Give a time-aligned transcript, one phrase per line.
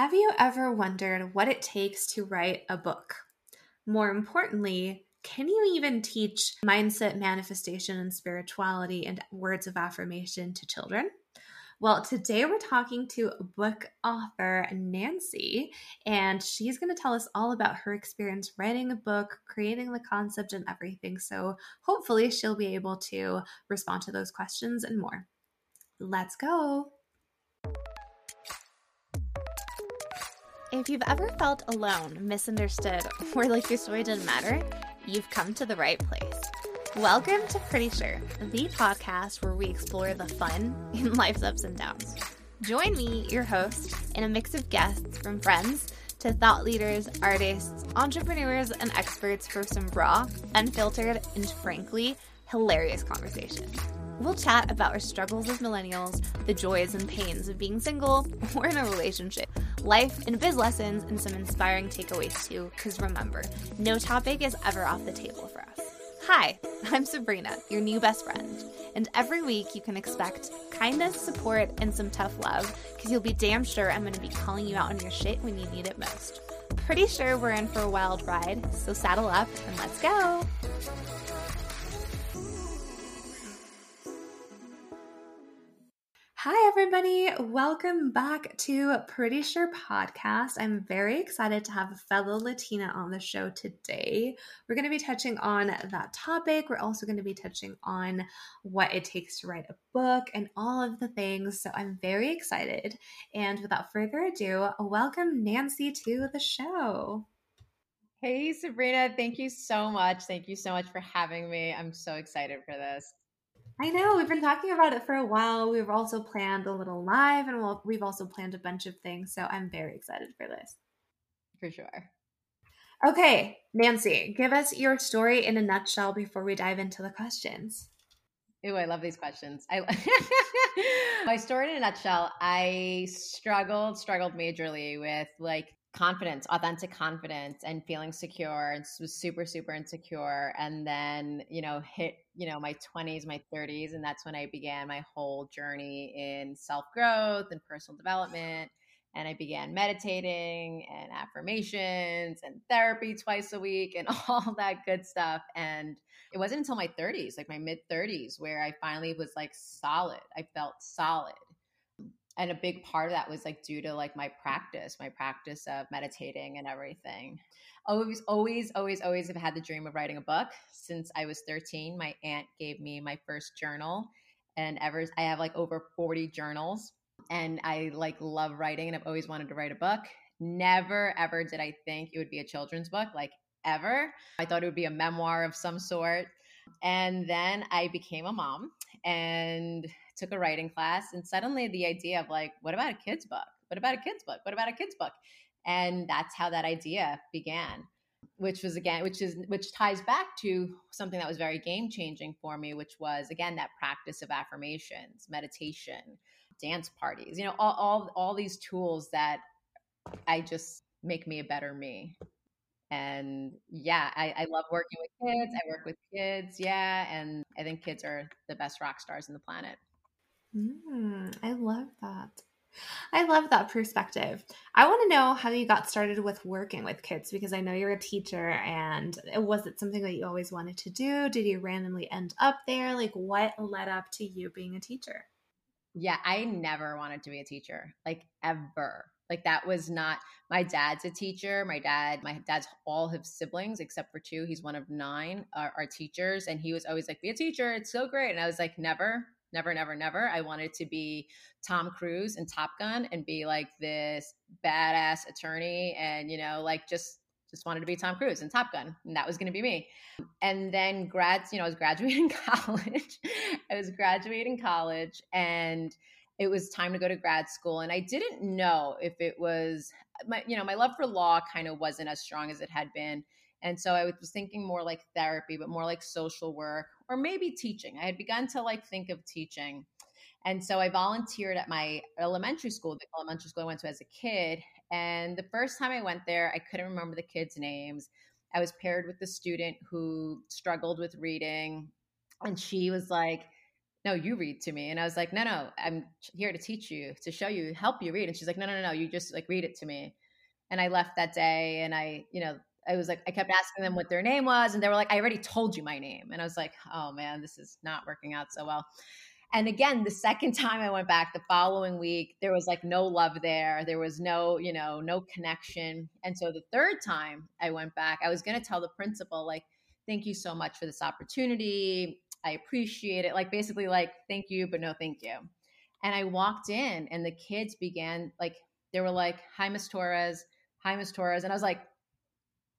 [0.00, 3.16] Have you ever wondered what it takes to write a book?
[3.86, 10.64] More importantly, can you even teach mindset, manifestation, and spirituality and words of affirmation to
[10.64, 11.10] children?
[11.80, 15.70] Well, today we're talking to book author Nancy,
[16.06, 20.00] and she's going to tell us all about her experience writing a book, creating the
[20.00, 21.18] concept, and everything.
[21.18, 25.26] So hopefully, she'll be able to respond to those questions and more.
[25.98, 26.90] Let's go.
[30.72, 33.02] If you've ever felt alone, misunderstood,
[33.34, 34.62] or like your story didn't matter,
[35.04, 36.40] you've come to the right place.
[36.94, 38.20] Welcome to Pretty Sure,
[38.52, 42.14] the podcast where we explore the fun in life's ups and downs.
[42.62, 47.84] Join me, your host, in a mix of guests from friends to thought leaders, artists,
[47.96, 52.16] entrepreneurs, and experts for some raw, unfiltered, and frankly,
[52.48, 53.68] hilarious conversation.
[54.20, 58.66] We'll chat about our struggles as millennials, the joys and pains of being single or
[58.66, 59.48] in a relationship,
[59.82, 63.42] life and biz lessons, and some inspiring takeaways too, because remember,
[63.78, 65.80] no topic is ever off the table for us.
[66.26, 66.58] Hi,
[66.92, 68.62] I'm Sabrina, your new best friend,
[68.94, 73.32] and every week you can expect kindness, support, and some tough love, because you'll be
[73.32, 75.86] damn sure I'm going to be calling you out on your shit when you need
[75.86, 76.42] it most.
[76.76, 80.46] Pretty sure we're in for a wild ride, so saddle up and let's go!
[86.42, 87.28] Hi, everybody.
[87.38, 90.52] Welcome back to Pretty Sure Podcast.
[90.58, 94.34] I'm very excited to have a fellow Latina on the show today.
[94.66, 96.70] We're going to be touching on that topic.
[96.70, 98.24] We're also going to be touching on
[98.62, 101.60] what it takes to write a book and all of the things.
[101.60, 102.96] So I'm very excited.
[103.34, 107.26] And without further ado, welcome Nancy to the show.
[108.22, 109.12] Hey, Sabrina.
[109.14, 110.22] Thank you so much.
[110.22, 111.74] Thank you so much for having me.
[111.74, 113.12] I'm so excited for this.
[113.82, 115.70] I know we've been talking about it for a while.
[115.70, 119.32] We've also planned a little live, and we'll, we've also planned a bunch of things.
[119.32, 120.76] So I'm very excited for this.
[121.60, 122.10] For sure.
[123.06, 127.88] Okay, Nancy, give us your story in a nutshell before we dive into the questions.
[128.66, 129.66] Ooh, I love these questions.
[129.70, 129.80] I
[131.24, 132.30] my story in a nutshell.
[132.42, 139.44] I struggled, struggled majorly with like confidence, authentic confidence, and feeling secure, and was super,
[139.44, 140.54] super insecure.
[140.58, 143.92] And then, you know, hit, you know, my 20s, my 30s.
[143.92, 148.70] And that's when I began my whole journey in self growth and personal development.
[149.14, 155.04] And I began meditating and affirmations and therapy twice a week and all that good
[155.04, 155.42] stuff.
[155.56, 155.96] And
[156.32, 160.20] it wasn't until my 30s, like my mid 30s, where I finally was like solid.
[160.36, 161.34] I felt solid
[162.40, 165.66] and a big part of that was like due to like my practice my practice
[165.68, 167.38] of meditating and everything.
[167.86, 170.48] Always always always always have had the dream of writing a book.
[170.72, 174.08] Since i was 13 my aunt gave me my first journal
[174.56, 176.92] and ever i have like over 40 journals
[177.30, 180.00] and i like love writing and i've always wanted to write a book.
[180.40, 183.32] Never ever did i think it would be a children's book like
[183.66, 184.14] ever.
[184.38, 186.28] I thought it would be a memoir of some sort.
[186.82, 188.70] And then i became a mom
[189.04, 189.86] and
[190.20, 193.48] took a writing class, and suddenly the idea of like, what about a kid's book?
[193.68, 194.38] What about a kid's book?
[194.44, 195.12] What about a kid's book?
[195.66, 197.84] And that's how that idea began
[198.36, 202.34] which was again which is which ties back to something that was very game changing
[202.40, 206.00] for me which was again that practice of affirmations meditation
[206.60, 209.40] dance parties you know all all, all these tools that
[210.26, 212.16] i just make me a better me
[212.90, 217.62] and yeah I, I love working with kids i work with kids yeah and i
[217.62, 219.76] think kids are the best rock stars in the planet
[220.56, 222.42] Mm, I love that.
[223.12, 224.44] I love that perspective.
[224.74, 227.72] I want to know how you got started with working with kids because I know
[227.74, 231.28] you're a teacher and was it something that you always wanted to do?
[231.30, 232.94] Did you randomly end up there?
[232.96, 235.24] Like what led up to you being a teacher?
[235.94, 239.06] Yeah, I never wanted to be a teacher, like ever.
[239.30, 240.18] Like that was not
[240.50, 241.64] my dad's a teacher.
[241.64, 244.44] My dad, my dad's all his siblings except for two.
[244.44, 247.72] He's one of nine are, are teachers, and he was always like, "Be a teacher.
[247.74, 250.28] It's so great." And I was like, "Never, never, never, never.
[250.28, 251.28] I wanted to be
[251.66, 254.34] Tom Cruise in Top Gun and be like this
[254.64, 257.20] badass attorney and, you know, like just
[257.50, 259.60] just wanted to be Tom Cruise and Top Gun, and that was going to be
[259.60, 259.88] me.
[260.40, 263.18] And then grads, you know, I was graduating college.
[263.70, 265.94] I was graduating college, and
[266.38, 267.80] it was time to go to grad school.
[267.80, 269.92] And I didn't know if it was
[270.26, 272.88] my, you know, my love for law kind of wasn't as strong as it had
[272.94, 273.24] been.
[273.62, 277.50] And so I was thinking more like therapy, but more like social work or maybe
[277.50, 277.98] teaching.
[278.00, 279.84] I had begun to like think of teaching.
[280.46, 284.00] And so I volunteered at my elementary school, the elementary school I went to as
[284.00, 284.62] a kid.
[284.90, 288.08] And the first time I went there, I couldn't remember the kids' names.
[288.54, 291.88] I was paired with the student who struggled with reading.
[292.42, 293.42] And she was like,
[294.04, 294.90] no, you read to me.
[294.90, 298.02] And I was like, no, no, I'm here to teach you, to show you, help
[298.02, 298.28] you read.
[298.28, 300.14] And she's like, no, no, no, no, you just like read it to me.
[300.70, 302.56] And I left that day and I, you know,
[302.88, 304.74] I was like, I kept asking them what their name was.
[304.74, 306.30] And they were like, I already told you my name.
[306.32, 308.84] And I was like, oh man, this is not working out so well.
[309.52, 313.06] And again, the second time I went back the following week, there was like no
[313.06, 313.84] love there.
[313.86, 316.08] There was no, you know, no connection.
[316.24, 319.46] And so the third time I went back, I was going to tell the principal,
[319.46, 319.64] like,
[320.06, 322.20] thank you so much for this opportunity.
[322.44, 323.34] I appreciate it.
[323.34, 325.34] Like, basically, like, thank you, but no thank you.
[326.02, 328.56] And I walked in, and the kids began, like,
[328.92, 330.44] they were like, hi, Miss Torres.
[330.82, 331.44] Hi, Miss Torres.
[331.44, 331.82] And I was like,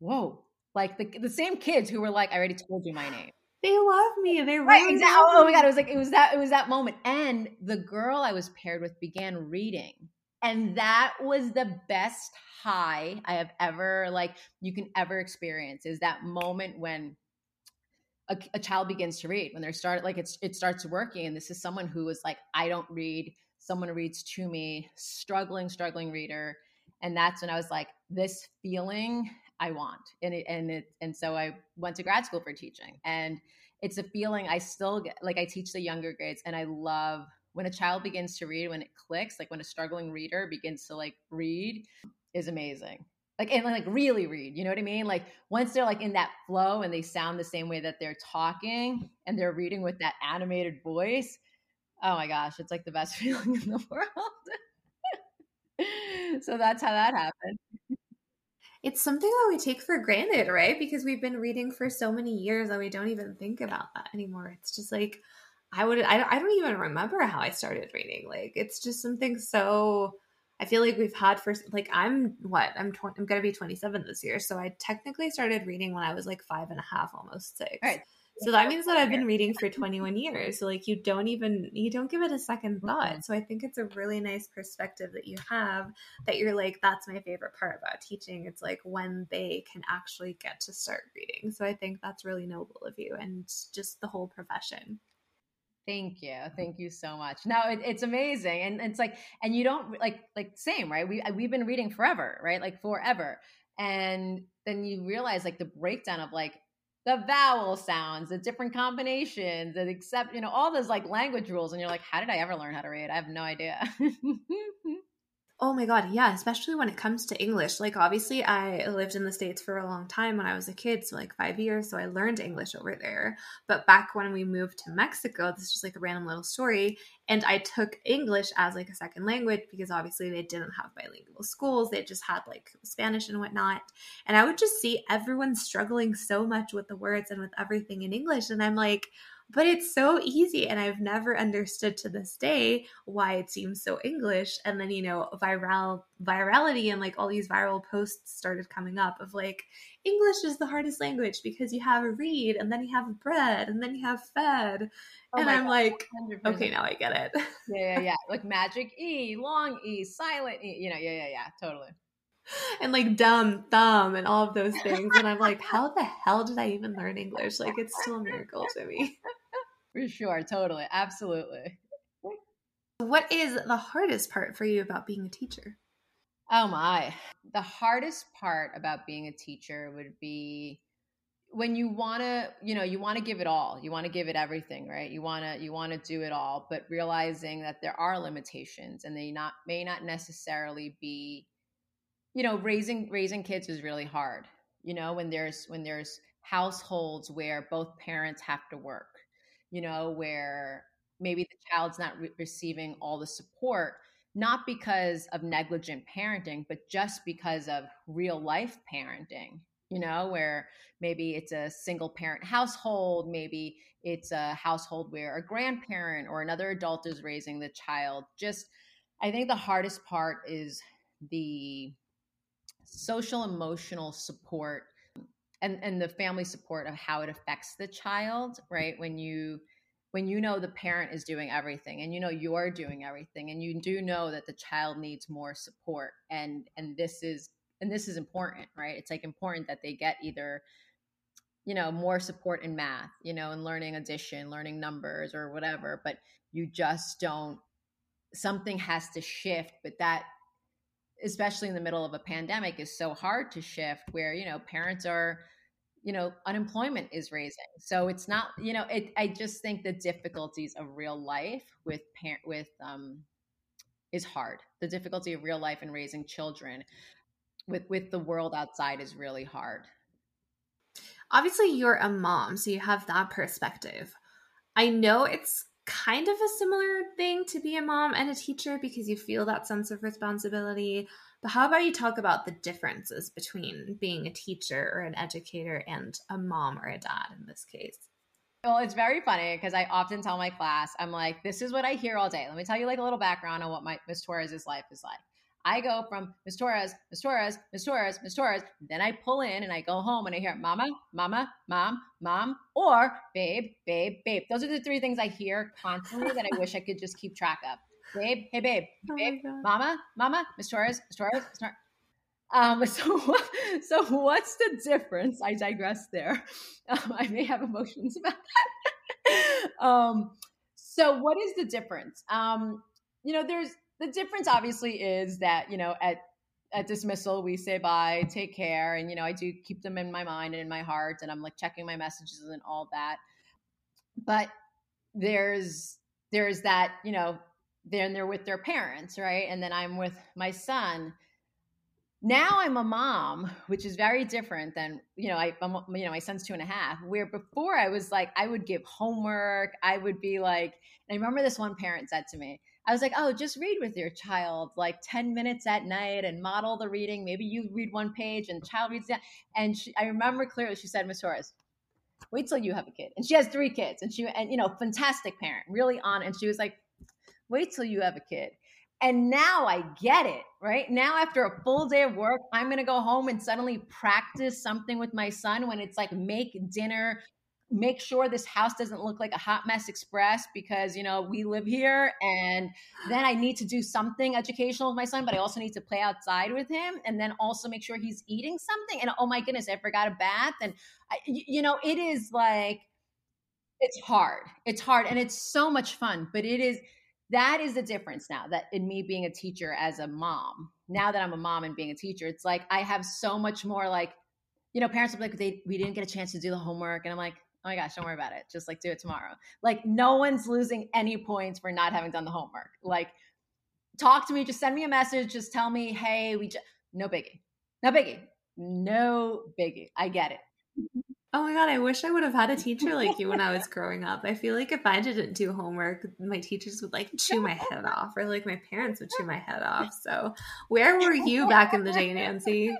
[0.01, 0.43] whoa.
[0.73, 3.31] Like, the, the same kids who were like, I already told you my name.
[3.63, 4.41] They love me.
[4.41, 5.17] They right, really exactly.
[5.17, 6.97] Oh, oh my god, it was like it was that it was that moment.
[7.05, 9.93] And the girl I was paired with began reading.
[10.41, 12.31] And that was the best
[12.63, 17.15] high I have ever like you can ever experience is that moment when
[18.29, 21.35] a, a child begins to read when they're started like it's it starts working and
[21.35, 26.11] this is someone who is like I don't read someone reads to me struggling struggling
[26.11, 26.55] reader
[27.01, 29.29] and that's when I was like this feeling
[29.61, 30.01] I want.
[30.23, 33.39] And it, and it, and so I went to grad school for teaching and
[33.81, 37.25] it's a feeling I still get, like I teach the younger grades and I love
[37.53, 40.85] when a child begins to read, when it clicks, like when a struggling reader begins
[40.87, 41.85] to like read
[42.33, 43.05] is amazing.
[43.37, 45.05] Like, and like really read, you know what I mean?
[45.05, 48.17] Like once they're like in that flow and they sound the same way that they're
[48.31, 51.37] talking and they're reading with that animated voice.
[52.03, 54.09] Oh my gosh, it's like the best feeling in the world.
[56.43, 57.57] so that's how that happened
[58.83, 60.77] it's something that we take for granted, right?
[60.79, 64.09] Because we've been reading for so many years that we don't even think about that
[64.13, 64.57] anymore.
[64.59, 65.21] It's just like
[65.71, 68.27] I would I, I don't even remember how I started reading.
[68.27, 70.15] Like it's just something so
[70.59, 74.03] I feel like we've had for like I'm what I'm 20, I'm gonna be 27
[74.05, 77.11] this year, so I technically started reading when I was like five and a half,
[77.13, 77.77] almost six.
[77.83, 78.01] Right.
[78.41, 80.59] So that means that I've been reading for 21 years.
[80.59, 82.87] So like you don't even you don't give it a second mm-hmm.
[82.87, 83.23] thought.
[83.25, 85.91] So I think it's a really nice perspective that you have
[86.25, 88.45] that you're like that's my favorite part about teaching.
[88.47, 91.51] It's like when they can actually get to start reading.
[91.51, 94.99] So I think that's really noble of you and just the whole profession.
[95.87, 96.35] Thank you.
[96.55, 97.39] Thank you so much.
[97.45, 98.61] No, it, it's amazing.
[98.61, 101.07] And it's like, and you don't like, like same, right?
[101.07, 102.61] We, we've been reading forever, right?
[102.61, 103.39] Like forever.
[103.79, 106.53] And then you realize like the breakdown of like,
[107.05, 111.73] the vowel sounds, the different combinations, and except, you know, all those like language rules.
[111.73, 113.09] And you're like, how did I ever learn how to read?
[113.09, 113.79] I have no idea.
[115.63, 116.09] Oh my God.
[116.11, 116.33] Yeah.
[116.33, 117.79] Especially when it comes to English.
[117.79, 120.73] Like, obviously, I lived in the States for a long time when I was a
[120.73, 121.05] kid.
[121.05, 121.87] So, like, five years.
[121.91, 123.37] So, I learned English over there.
[123.67, 126.97] But back when we moved to Mexico, this is just like a random little story.
[127.27, 131.43] And I took English as like a second language because obviously they didn't have bilingual
[131.43, 131.91] schools.
[131.91, 133.83] They just had like Spanish and whatnot.
[134.25, 138.01] And I would just see everyone struggling so much with the words and with everything
[138.01, 138.49] in English.
[138.49, 139.07] And I'm like,
[139.53, 143.99] but it's so easy and i've never understood to this day why it seems so
[144.03, 144.57] english.
[144.65, 149.19] And then you know viral virality and like all these viral posts started coming up
[149.19, 149.63] of like
[150.03, 153.69] english is the hardest language because you have a read and then you have bread
[153.69, 154.89] and then you have fed.
[155.33, 156.07] Oh and i'm God, like
[156.45, 156.55] 100%.
[156.55, 157.31] okay now i get it.
[157.67, 158.15] Yeah yeah yeah.
[158.29, 161.89] Like magic e long e silent e you know yeah yeah yeah totally.
[162.81, 165.15] And like dumb thumb and all of those things.
[165.15, 167.59] And i'm like how the hell did i even learn english?
[167.59, 169.19] Like it's still a miracle to me
[169.93, 170.43] for sure.
[170.43, 170.85] Totally.
[170.91, 171.77] Absolutely.
[172.97, 175.77] What is the hardest part for you about being a teacher?
[176.51, 177.13] Oh my.
[177.53, 180.79] The hardest part about being a teacher would be
[181.49, 183.79] when you want to, you know, you want to give it all.
[183.81, 185.09] You want to give it everything, right?
[185.09, 189.03] You want to you want to do it all, but realizing that there are limitations
[189.03, 191.47] and they not may not necessarily be
[192.33, 194.45] you know, raising raising kids is really hard.
[194.83, 199.07] You know, when there's when there's households where both parents have to work
[199.71, 200.85] you know, where
[201.19, 203.95] maybe the child's not re- receiving all the support,
[204.35, 209.59] not because of negligent parenting, but just because of real life parenting,
[209.89, 210.67] you know, where
[210.99, 216.71] maybe it's a single parent household, maybe it's a household where a grandparent or another
[216.71, 218.23] adult is raising the child.
[218.37, 218.67] Just,
[219.21, 220.81] I think the hardest part is
[221.29, 221.93] the
[222.85, 224.83] social emotional support
[225.61, 228.95] and and the family support of how it affects the child right?
[228.97, 229.59] When you
[230.11, 233.63] when you know the parent is doing everything and you know you're doing everything and
[233.63, 237.49] you do know that the child needs more support and and this is
[237.79, 238.97] and this is important right?
[238.97, 240.61] It's like important that they get either
[241.65, 246.01] you know more support in math you know and learning addition learning numbers or whatever
[246.03, 246.17] but
[246.51, 247.59] you just don't
[248.33, 250.23] something has to shift but that
[251.23, 254.59] especially in the middle of a pandemic is so hard to shift where you know
[254.59, 255.39] parents are
[256.03, 257.65] you know unemployment is raising.
[257.79, 262.01] So it's not you know it, i just think the difficulties of real life with
[262.19, 263.19] parent with um
[264.11, 264.59] is hard.
[264.81, 266.83] The difficulty of real life in raising children
[267.67, 269.83] with with the world outside is really hard.
[271.31, 274.13] Obviously you're a mom so you have that perspective.
[274.75, 278.79] I know it's kind of a similar thing to be a mom and a teacher
[278.81, 281.07] because you feel that sense of responsibility
[281.41, 285.83] but how about you talk about the differences between being a teacher or an educator
[285.87, 287.97] and a mom or a dad in this case?
[288.63, 291.83] Well, it's very funny because I often tell my class, I'm like, this is what
[291.83, 292.45] I hear all day.
[292.47, 295.03] Let me tell you like a little background on what my Miss Torres's life is
[295.03, 295.17] like.
[295.65, 298.63] I go from Miss Torres, Miss Torres, Miss Torres, Miss Torres.
[298.89, 302.55] Then I pull in and I go home and I hear Mama, Mama, Mom, Mom,
[302.75, 304.43] or Babe, Babe, Babe.
[304.49, 307.35] Those are the three things I hear constantly that I wish I could just keep
[307.35, 307.77] track of
[308.13, 311.75] babe, hey babe, oh babe, mama, mama, Miss Torres, Miss Torres, Miss Torres.
[312.53, 313.37] Um, so,
[313.87, 315.41] so what's the difference?
[315.41, 316.43] I digress there.
[316.89, 319.85] Um, I may have emotions about that.
[319.85, 320.31] um,
[320.75, 322.21] so what is the difference?
[322.29, 322.83] Um,
[323.23, 323.69] you know, there's
[324.01, 326.23] the difference obviously is that, you know, at,
[326.73, 328.95] at dismissal, we say bye, take care.
[328.95, 331.29] And, you know, I do keep them in my mind and in my heart and
[331.31, 333.17] I'm like checking my messages and all that.
[334.25, 334.49] But
[335.13, 335.97] there's,
[336.31, 337.37] there's that, you know,
[337.85, 339.45] then they're with their parents, right?
[339.47, 341.13] And then I'm with my son.
[342.23, 345.37] Now I'm a mom, which is very different than you know.
[345.37, 346.99] I, I'm, you know, my son's two and a half.
[347.03, 349.71] Where before I was like, I would give homework.
[349.81, 350.75] I would be like,
[351.09, 353.95] I remember this one parent said to me, I was like, oh, just read with
[353.95, 357.23] your child like 10 minutes at night and model the reading.
[357.23, 359.21] Maybe you read one page and child reads that.
[359.55, 361.53] And she, I remember clearly she said, Miss Torres,
[362.31, 363.11] wait till you have a kid.
[363.15, 364.01] And she has three kids.
[364.01, 366.23] And she, and you know, fantastic parent, really on.
[366.23, 366.75] And she was like,
[367.51, 368.51] Wait till you have a kid.
[369.01, 370.89] And now I get it, right?
[370.89, 374.63] Now, after a full day of work, I'm going to go home and suddenly practice
[374.63, 377.19] something with my son when it's like make dinner,
[377.71, 381.43] make sure this house doesn't look like a hot mess express because, you know, we
[381.43, 382.11] live here.
[382.21, 382.69] And
[383.09, 385.81] then I need to do something educational with my son, but I also need to
[385.81, 389.01] play outside with him and then also make sure he's eating something.
[389.01, 390.53] And oh my goodness, I forgot a bath.
[390.61, 390.73] And,
[391.09, 392.81] I, you know, it is like,
[393.79, 394.43] it's hard.
[394.65, 396.77] It's hard and it's so much fun, but it is
[397.31, 401.11] that is the difference now that in me being a teacher as a mom now
[401.11, 403.87] that i'm a mom and being a teacher it's like i have so much more
[403.87, 404.11] like
[404.73, 406.57] you know parents will be like they we didn't get a chance to do the
[406.57, 408.43] homework and i'm like oh my gosh don't worry about it.
[408.51, 409.33] Just like do it tomorrow.
[409.63, 412.71] Like no one's losing any points for not having done the homework.
[412.83, 413.09] Like
[413.99, 417.07] talk to me just send me a message just tell me hey we just no
[417.07, 417.41] biggie.
[417.83, 418.19] No biggie.
[418.57, 419.89] No biggie.
[419.97, 420.39] I get it.
[421.33, 423.53] Oh my god, I wish I would have had a teacher like you when I
[423.53, 424.21] was growing up.
[424.25, 427.85] I feel like if I didn't do homework, my teachers would like chew my head
[427.85, 429.93] off, or like my parents would chew my head off.
[430.01, 430.35] So,
[430.67, 432.75] where were you back in the day, Nancy?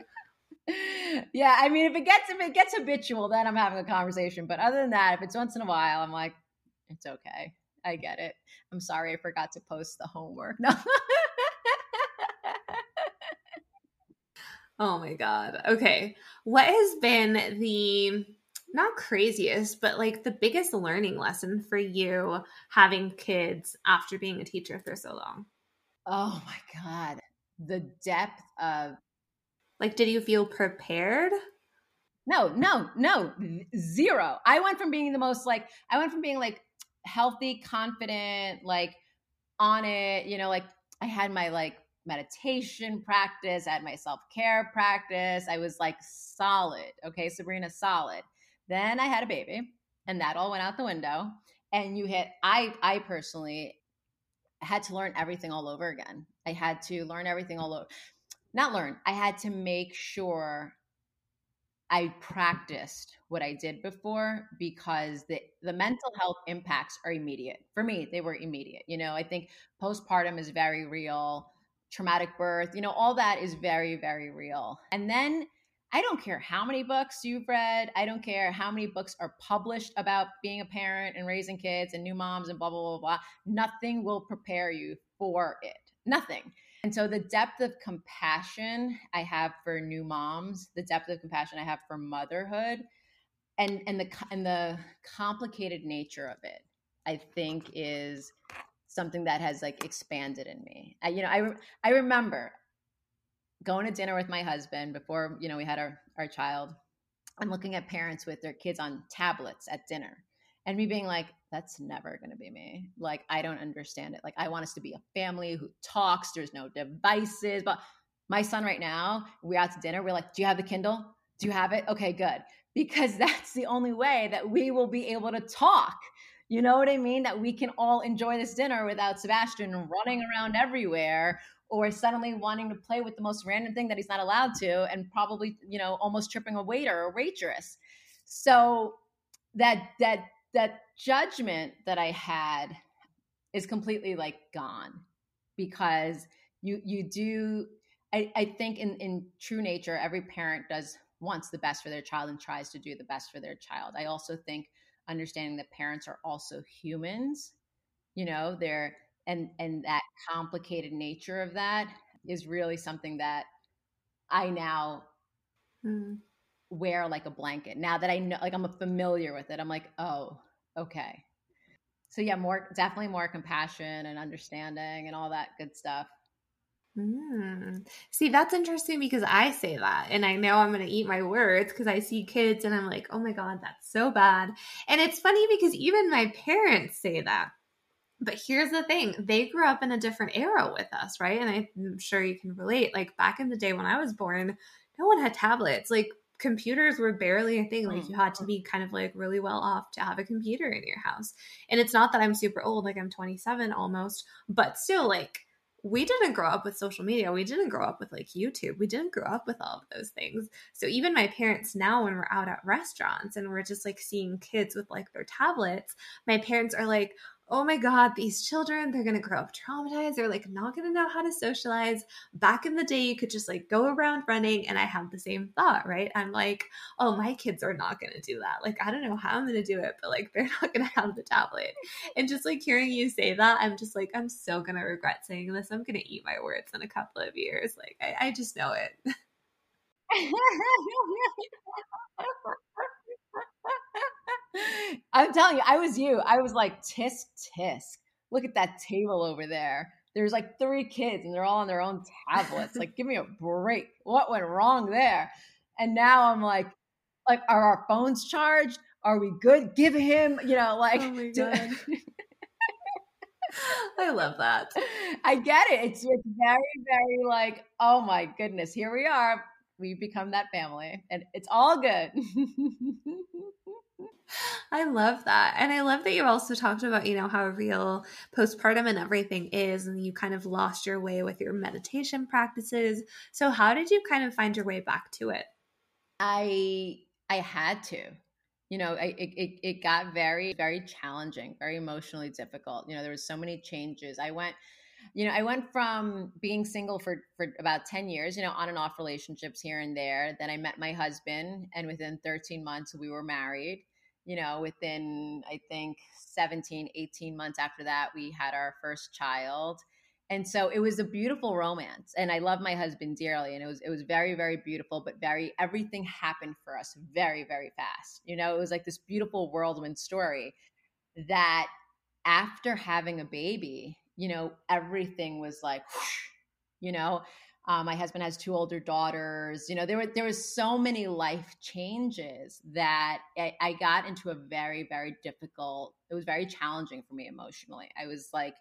[1.34, 4.46] Yeah, I mean, if it gets if it gets habitual, then I'm having a conversation.
[4.46, 6.34] But other than that, if it's once in a while, I'm like,
[6.90, 7.54] it's okay.
[7.84, 8.36] I get it.
[8.72, 10.58] I'm sorry I forgot to post the homework.
[10.60, 10.70] No.
[14.80, 15.62] oh my god.
[15.68, 16.16] Okay.
[16.44, 18.26] What has been the
[18.74, 24.46] not craziest, but like the biggest learning lesson for you having kids after being a
[24.46, 25.46] teacher for so long?
[26.06, 27.20] Oh my God.
[27.66, 28.96] The depth of.
[29.82, 31.34] Like, did you feel prepared?
[32.28, 33.34] No, no, no,
[33.76, 34.38] zero.
[34.46, 36.62] I went from being the most like, I went from being like
[37.06, 38.96] healthy, confident, like
[39.60, 40.64] on it, you know, like
[41.02, 45.46] I had my like meditation practice, I had my self care practice.
[45.50, 46.92] I was like solid.
[47.04, 48.22] Okay, Sabrina, solid.
[48.70, 49.62] Then I had a baby,
[50.08, 51.26] and that all went out the window.
[51.74, 53.76] And you hit, I, I personally
[54.62, 56.26] had to learn everything all over again.
[56.46, 57.88] I had to learn everything all over.
[58.54, 60.74] Not learn, I had to make sure
[61.90, 67.60] I practiced what I did before because the the mental health impacts are immediate.
[67.74, 68.84] For me, they were immediate.
[68.88, 69.50] You know, I think
[69.82, 71.52] postpartum is very real,
[71.92, 74.80] traumatic birth, you know, all that is very very real.
[74.92, 75.48] And then
[75.94, 77.92] I don't care how many books you've read.
[77.98, 81.94] I don't care how many books are published about being a parent and raising kids
[81.94, 83.20] and new moms and blah, blah, blah, blah.
[83.46, 85.76] Nothing will prepare you for it.
[86.06, 86.54] Nothing.
[86.84, 91.60] And so the depth of compassion I have for new moms, the depth of compassion
[91.60, 92.80] I have for motherhood,
[93.58, 94.80] and and the and the
[95.16, 96.62] complicated nature of it,
[97.06, 98.34] I think is
[98.88, 100.98] something that has like expanded in me.
[101.04, 102.52] I, you know, I I remember
[103.64, 106.74] going to dinner with my husband before you know we had our our child
[107.40, 110.18] i'm looking at parents with their kids on tablets at dinner
[110.66, 114.22] and me being like that's never going to be me like i don't understand it
[114.24, 117.80] like i want us to be a family who talks there's no devices but
[118.30, 121.06] my son right now we're out to dinner we're like do you have the kindle
[121.42, 121.84] Do you have it?
[121.90, 122.44] Okay, good.
[122.76, 125.98] Because that's the only way that we will be able to talk.
[126.48, 127.24] You know what I mean?
[127.24, 131.40] That we can all enjoy this dinner without Sebastian running around everywhere
[131.70, 134.84] or suddenly wanting to play with the most random thing that he's not allowed to
[134.92, 137.78] and probably, you know, almost tripping a waiter or waitress.
[138.26, 138.94] So
[139.56, 142.68] that that that judgment that I had
[143.54, 145.00] is completely like gone
[145.58, 146.26] because
[146.62, 147.66] you you do
[148.14, 152.02] I, I think in, in true nature, every parent does wants the best for their
[152.02, 153.94] child and tries to do the best for their child.
[153.98, 154.68] I also think
[155.08, 157.54] understanding that parents are also humans,
[158.16, 158.96] you know, they're
[159.28, 161.88] and and that complicated nature of that
[162.28, 163.46] is really something that
[164.30, 165.04] I now
[165.86, 166.18] mm.
[166.72, 167.78] Wear like a blanket.
[167.78, 170.40] Now that I know like I'm familiar with it, I'm like, oh,
[170.78, 171.24] okay.
[172.10, 176.08] So yeah, more definitely more compassion and understanding and all that good stuff.
[176.98, 177.88] Mm.
[178.10, 181.22] See, that's interesting because I say that and I know I'm going to eat my
[181.22, 184.50] words because I see kids and I'm like, oh my God, that's so bad.
[184.88, 187.50] And it's funny because even my parents say that.
[188.20, 191.42] But here's the thing they grew up in a different era with us, right?
[191.42, 192.94] And I'm sure you can relate.
[192.94, 194.58] Like back in the day when I was born,
[195.00, 195.90] no one had tablets.
[195.90, 196.10] Like
[196.42, 197.88] computers were barely a thing.
[197.88, 200.24] Like oh you had to be kind of like really well off to have a
[200.24, 201.34] computer in your house.
[201.70, 205.40] And it's not that I'm super old, like I'm 27 almost, but still, like,
[205.84, 207.32] we didn't grow up with social media.
[207.32, 208.78] We didn't grow up with like YouTube.
[208.78, 210.48] We didn't grow up with all of those things.
[210.74, 214.38] So even my parents now, when we're out at restaurants and we're just like seeing
[214.38, 215.96] kids with like their tablets,
[216.28, 217.14] my parents are like,
[217.52, 220.16] oh my God, these children, they're going to grow up traumatized.
[220.16, 222.06] They're like not going to know how to socialize.
[222.34, 224.70] Back in the day, you could just like go around running.
[224.70, 226.10] And I have the same thought, right?
[226.16, 226.64] I'm like,
[226.98, 228.60] oh, my kids are not going to do that.
[228.64, 230.88] Like, I don't know how I'm going to do it, but like, they're not going
[230.88, 231.74] to have the tablet.
[232.16, 235.26] And just like hearing you say that, I'm just like, I'm so going to regret
[235.26, 235.72] saying this.
[235.72, 237.76] I'm going to eat my words in a couple of years.
[237.78, 239.16] Like, I, I just know it.
[245.14, 246.20] I'm telling you, I was you.
[246.20, 247.26] I was like, tisk,
[247.58, 247.98] tisk.
[248.32, 249.94] Look at that table over there.
[250.16, 252.76] There's like three kids and they're all on their own tablets.
[252.76, 253.88] like, give me a break.
[254.04, 255.32] What went wrong there?
[255.80, 256.68] And now I'm like,
[257.28, 258.80] like, are our phones charged?
[259.04, 259.76] Are we good?
[259.76, 261.02] Give him, you know, like.
[261.02, 261.52] Oh do-
[264.00, 264.72] I love that.
[265.24, 265.84] I get it.
[265.86, 269.44] It's it's very very like, oh my goodness, here we are.
[269.78, 272.12] We've become that family, and it's all good.
[274.72, 275.56] I love that.
[275.58, 279.48] And I love that you also talked about, you know, how real postpartum and everything
[279.48, 283.04] is, and you kind of lost your way with your meditation practices.
[283.32, 285.46] So, how did you kind of find your way back to it?
[286.20, 288.02] I I had to.
[288.70, 292.88] You know, I, it, it got very, very challenging, very emotionally difficult.
[292.88, 294.18] You know, there was so many changes.
[294.18, 294.56] I went,
[295.14, 298.70] you know, I went from being single for for about 10 years, you know, on
[298.70, 300.38] and off relationships here and there.
[300.40, 303.84] Then I met my husband and within 13 months we were married
[304.26, 309.80] you know, within I think 17, 18 months after that, we had our first child.
[310.30, 312.14] And so it was a beautiful romance.
[312.18, 313.54] And I love my husband dearly.
[313.54, 317.44] And it was it was very, very beautiful, but very everything happened for us very,
[317.44, 318.22] very fast.
[318.24, 320.56] You know, it was like this beautiful whirlwind story
[321.28, 321.68] that
[322.26, 326.20] after having a baby, you know, everything was like, whoosh,
[326.80, 327.22] you know,
[327.68, 329.70] um, my husband has two older daughters.
[329.70, 334.32] You know, there were there was so many life changes that I, I got into
[334.32, 335.94] a very very difficult.
[336.10, 337.90] It was very challenging for me emotionally.
[338.02, 338.56] I was like,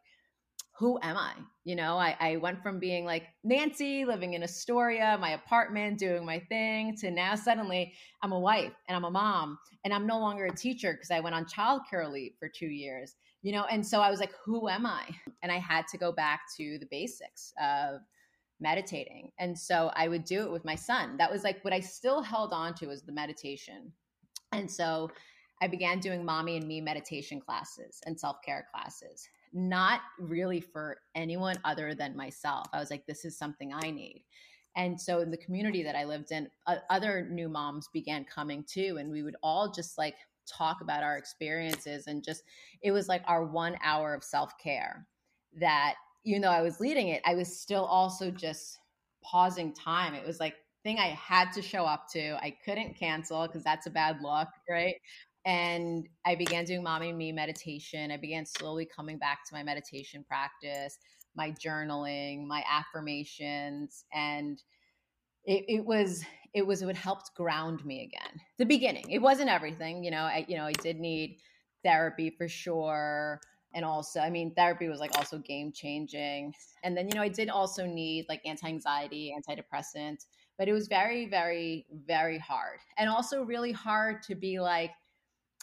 [0.78, 1.32] who am I?
[1.64, 6.24] You know, I, I went from being like Nancy, living in Astoria, my apartment, doing
[6.24, 10.18] my thing, to now suddenly I'm a wife and I'm a mom and I'm no
[10.18, 13.16] longer a teacher because I went on childcare leave for two years.
[13.42, 15.06] You know, and so I was like, who am I?
[15.42, 18.00] And I had to go back to the basics of
[18.61, 19.31] meditating.
[19.38, 21.16] And so I would do it with my son.
[21.16, 23.92] That was like what I still held on to was the meditation.
[24.53, 25.11] And so
[25.62, 30.99] I began doing mommy and me meditation classes and self care classes, not really for
[31.14, 32.66] anyone other than myself.
[32.73, 34.23] I was like, this is something I need.
[34.77, 36.49] And so in the community that I lived in,
[36.88, 38.99] other new moms began coming too.
[39.01, 40.14] And we would all just like
[40.46, 42.44] talk about our experiences and just,
[42.83, 45.07] it was like our one hour of self care
[45.59, 48.78] that even though I was leading it, I was still also just
[49.22, 50.14] pausing time.
[50.14, 52.37] It was like thing I had to show up to.
[52.37, 54.96] I couldn't cancel because that's a bad look, right?
[55.44, 58.11] And I began doing mommy and me meditation.
[58.11, 60.98] I began slowly coming back to my meditation practice,
[61.35, 64.62] my journaling, my affirmations, and
[65.44, 68.40] it, it was it was what helped ground me again.
[68.59, 70.24] The beginning, it wasn't everything, you know.
[70.24, 71.38] I you know I did need
[71.83, 73.40] therapy for sure
[73.74, 76.52] and also i mean therapy was like also game changing
[76.83, 80.26] and then you know i did also need like anti-anxiety antidepressant
[80.59, 84.90] but it was very very very hard and also really hard to be like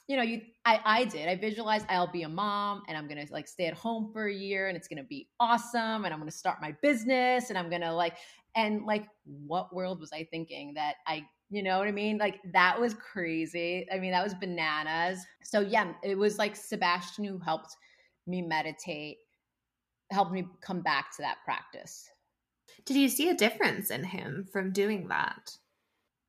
[0.08, 3.26] you know you i i did i visualized i'll be a mom and i'm gonna
[3.30, 6.32] like stay at home for a year and it's gonna be awesome and i'm gonna
[6.32, 8.17] start my business and i'm gonna like
[8.56, 9.06] and like
[9.46, 12.17] what world was i thinking that i you know what I mean?
[12.17, 13.88] Like that was crazy.
[13.93, 15.26] I mean, that was bananas.
[15.43, 17.76] So yeah, it was like Sebastian who helped
[18.28, 19.18] me meditate,
[20.12, 22.10] helped me come back to that practice.
[22.86, 25.58] Did you see a difference in him from doing that?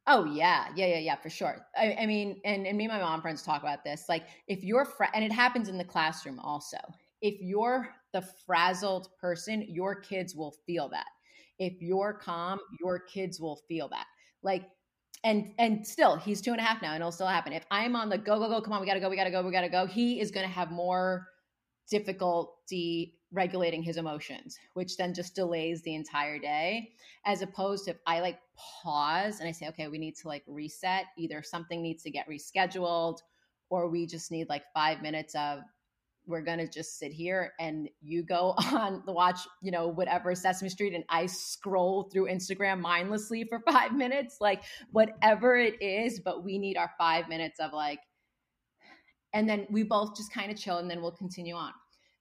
[0.06, 1.66] Oh yeah, yeah, yeah, yeah, for sure.
[1.76, 4.06] I, I mean, and, and me and my mom friends talk about this.
[4.08, 6.78] Like, if you're fra- and it happens in the classroom also.
[7.20, 11.08] If you're the frazzled person, your kids will feel that.
[11.58, 14.06] If you're calm, your kids will feel that.
[14.42, 14.64] Like,
[15.24, 17.52] and and still, he's two and a half now, and it'll still happen.
[17.52, 19.42] If I'm on the go, go, go, come on, we gotta go, we gotta go,
[19.42, 19.84] we gotta go.
[19.84, 21.26] He is gonna have more
[21.90, 26.90] difficulty regulating his emotions, which then just delays the entire day.
[27.26, 28.38] As opposed to if I like
[28.82, 32.28] pause and I say, okay, we need to like reset, either something needs to get
[32.28, 33.18] rescheduled
[33.70, 35.60] or we just need like five minutes of
[36.26, 40.68] we're gonna just sit here and you go on the watch, you know, whatever Sesame
[40.68, 46.44] Street, and I scroll through Instagram mindlessly for five minutes, like whatever it is, but
[46.44, 48.00] we need our five minutes of like
[49.32, 51.72] and then we both just kind of chill and then we'll continue on.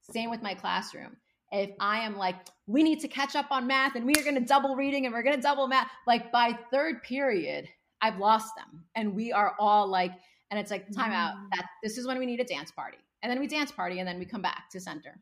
[0.02, 1.18] Same with my classroom.
[1.52, 4.36] If I am like, we need to catch up on math and we are going
[4.36, 7.70] to double reading and we're going to double math, like by third period,
[8.02, 8.84] I've lost them.
[8.96, 10.12] And we are all like,
[10.52, 11.36] and it's like, time out.
[11.36, 11.50] Mm.
[11.56, 12.98] That this is when we need a dance party.
[13.24, 15.20] And then we dance party and then we come back to center.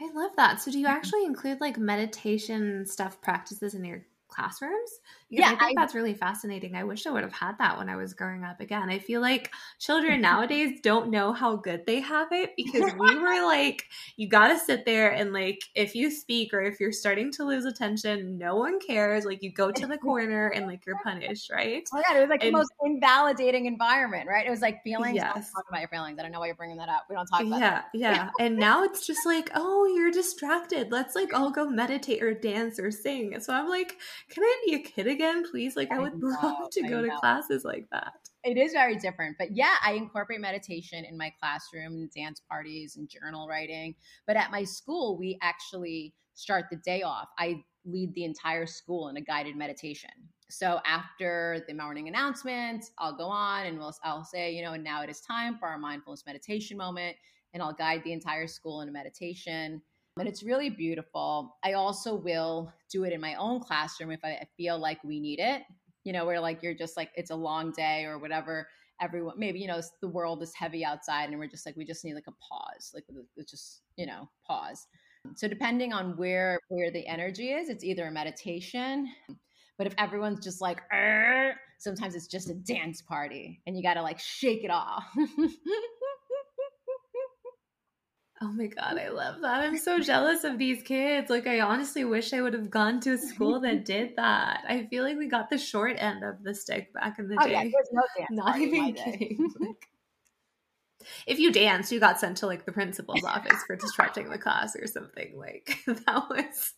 [0.00, 0.60] I love that.
[0.60, 4.04] So do you actually include like meditation stuff practices in your
[4.34, 5.00] classrooms.
[5.30, 6.74] yeah, I think I, that's really fascinating.
[6.74, 8.60] I wish I would have had that when I was growing up.
[8.60, 13.16] Again, I feel like children nowadays don't know how good they have it because we
[13.16, 16.92] were like, you got to sit there and like, if you speak or if you're
[16.92, 19.24] starting to lose attention, no one cares.
[19.24, 21.86] Like, you go to the corner and like you're punished, right?
[21.92, 24.46] Oh yeah, it was like and, the most invalidating environment, right?
[24.46, 25.18] It was like feelings.
[25.20, 25.52] Oh, yes.
[25.52, 26.18] Talk about your feelings.
[26.18, 27.04] I don't know why you're bringing that up.
[27.08, 27.60] We don't talk about.
[27.60, 27.84] That.
[27.94, 28.32] Yeah, that.
[28.38, 28.44] yeah.
[28.44, 30.90] and now it's just like, oh, you're distracted.
[30.90, 33.38] Let's like all go meditate or dance or sing.
[33.40, 33.96] So I'm like,
[34.30, 35.76] can I be a kid again, please?
[35.76, 38.12] Like, I would I know, love to go to classes like that.
[38.44, 39.36] It is very different.
[39.38, 43.94] But yeah, I incorporate meditation in my classroom, dance parties, and journal writing.
[44.26, 47.28] But at my school, we actually start the day off.
[47.38, 50.10] I lead the entire school in a guided meditation.
[50.50, 54.84] So after the morning announcement, I'll go on and we'll, I'll say, you know, and
[54.84, 57.16] now it is time for our mindfulness meditation moment.
[57.52, 59.80] And I'll guide the entire school in a meditation
[60.18, 61.56] and it's really beautiful.
[61.64, 65.40] I also will do it in my own classroom if I feel like we need
[65.40, 65.62] it.
[66.04, 68.68] You know, where like you're just like it's a long day or whatever.
[69.00, 72.04] Everyone, maybe you know, the world is heavy outside, and we're just like we just
[72.04, 73.04] need like a pause, like
[73.36, 74.86] it's just you know pause.
[75.34, 79.08] So depending on where where the energy is, it's either a meditation.
[79.76, 80.80] But if everyone's just like,
[81.78, 85.04] sometimes it's just a dance party, and you got to like shake it off.
[88.40, 89.60] Oh my god, I love that.
[89.60, 91.30] I'm so jealous of these kids.
[91.30, 94.64] Like I honestly wish I would have gone to a school that did that.
[94.68, 97.46] I feel like we got the short end of the stick back in the oh,
[97.46, 97.52] day.
[97.52, 99.52] Yeah, there's no dance Not even kidding.
[101.26, 104.74] if you danced, you got sent to like the principal's office for disrupting the class
[104.74, 105.38] or something.
[105.38, 106.74] Like that was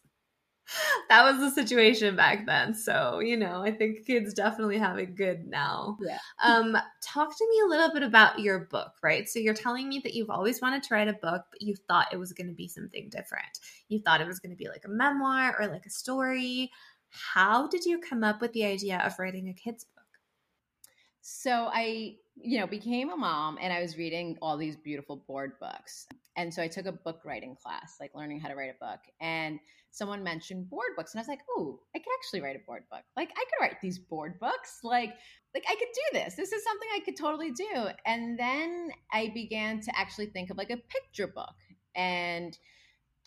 [1.09, 2.75] that was the situation back then.
[2.75, 5.97] So, you know, I think kids definitely have it good now.
[6.01, 6.19] Yeah.
[6.43, 9.29] Um, talk to me a little bit about your book, right?
[9.29, 12.13] So you're telling me that you've always wanted to write a book, but you thought
[12.13, 13.61] it was going to be something different.
[13.89, 16.71] You thought it was going to be like a memoir or like a story.
[17.09, 20.06] How did you come up with the idea of writing a kids book?
[21.29, 25.55] So I, you know, became a mom and I was reading all these beautiful board
[25.59, 26.07] books.
[26.37, 29.01] And so I took a book writing class, like learning how to write a book.
[29.21, 29.59] And
[29.91, 32.85] someone mentioned board books and I was like, "Oh, I could actually write a board
[32.93, 33.03] book.
[33.17, 34.79] Like I could write these board books.
[34.85, 35.15] Like
[35.53, 36.37] like I could do this.
[36.37, 40.57] This is something I could totally do." And then I began to actually think of
[40.57, 41.57] like a picture book.
[41.97, 42.57] And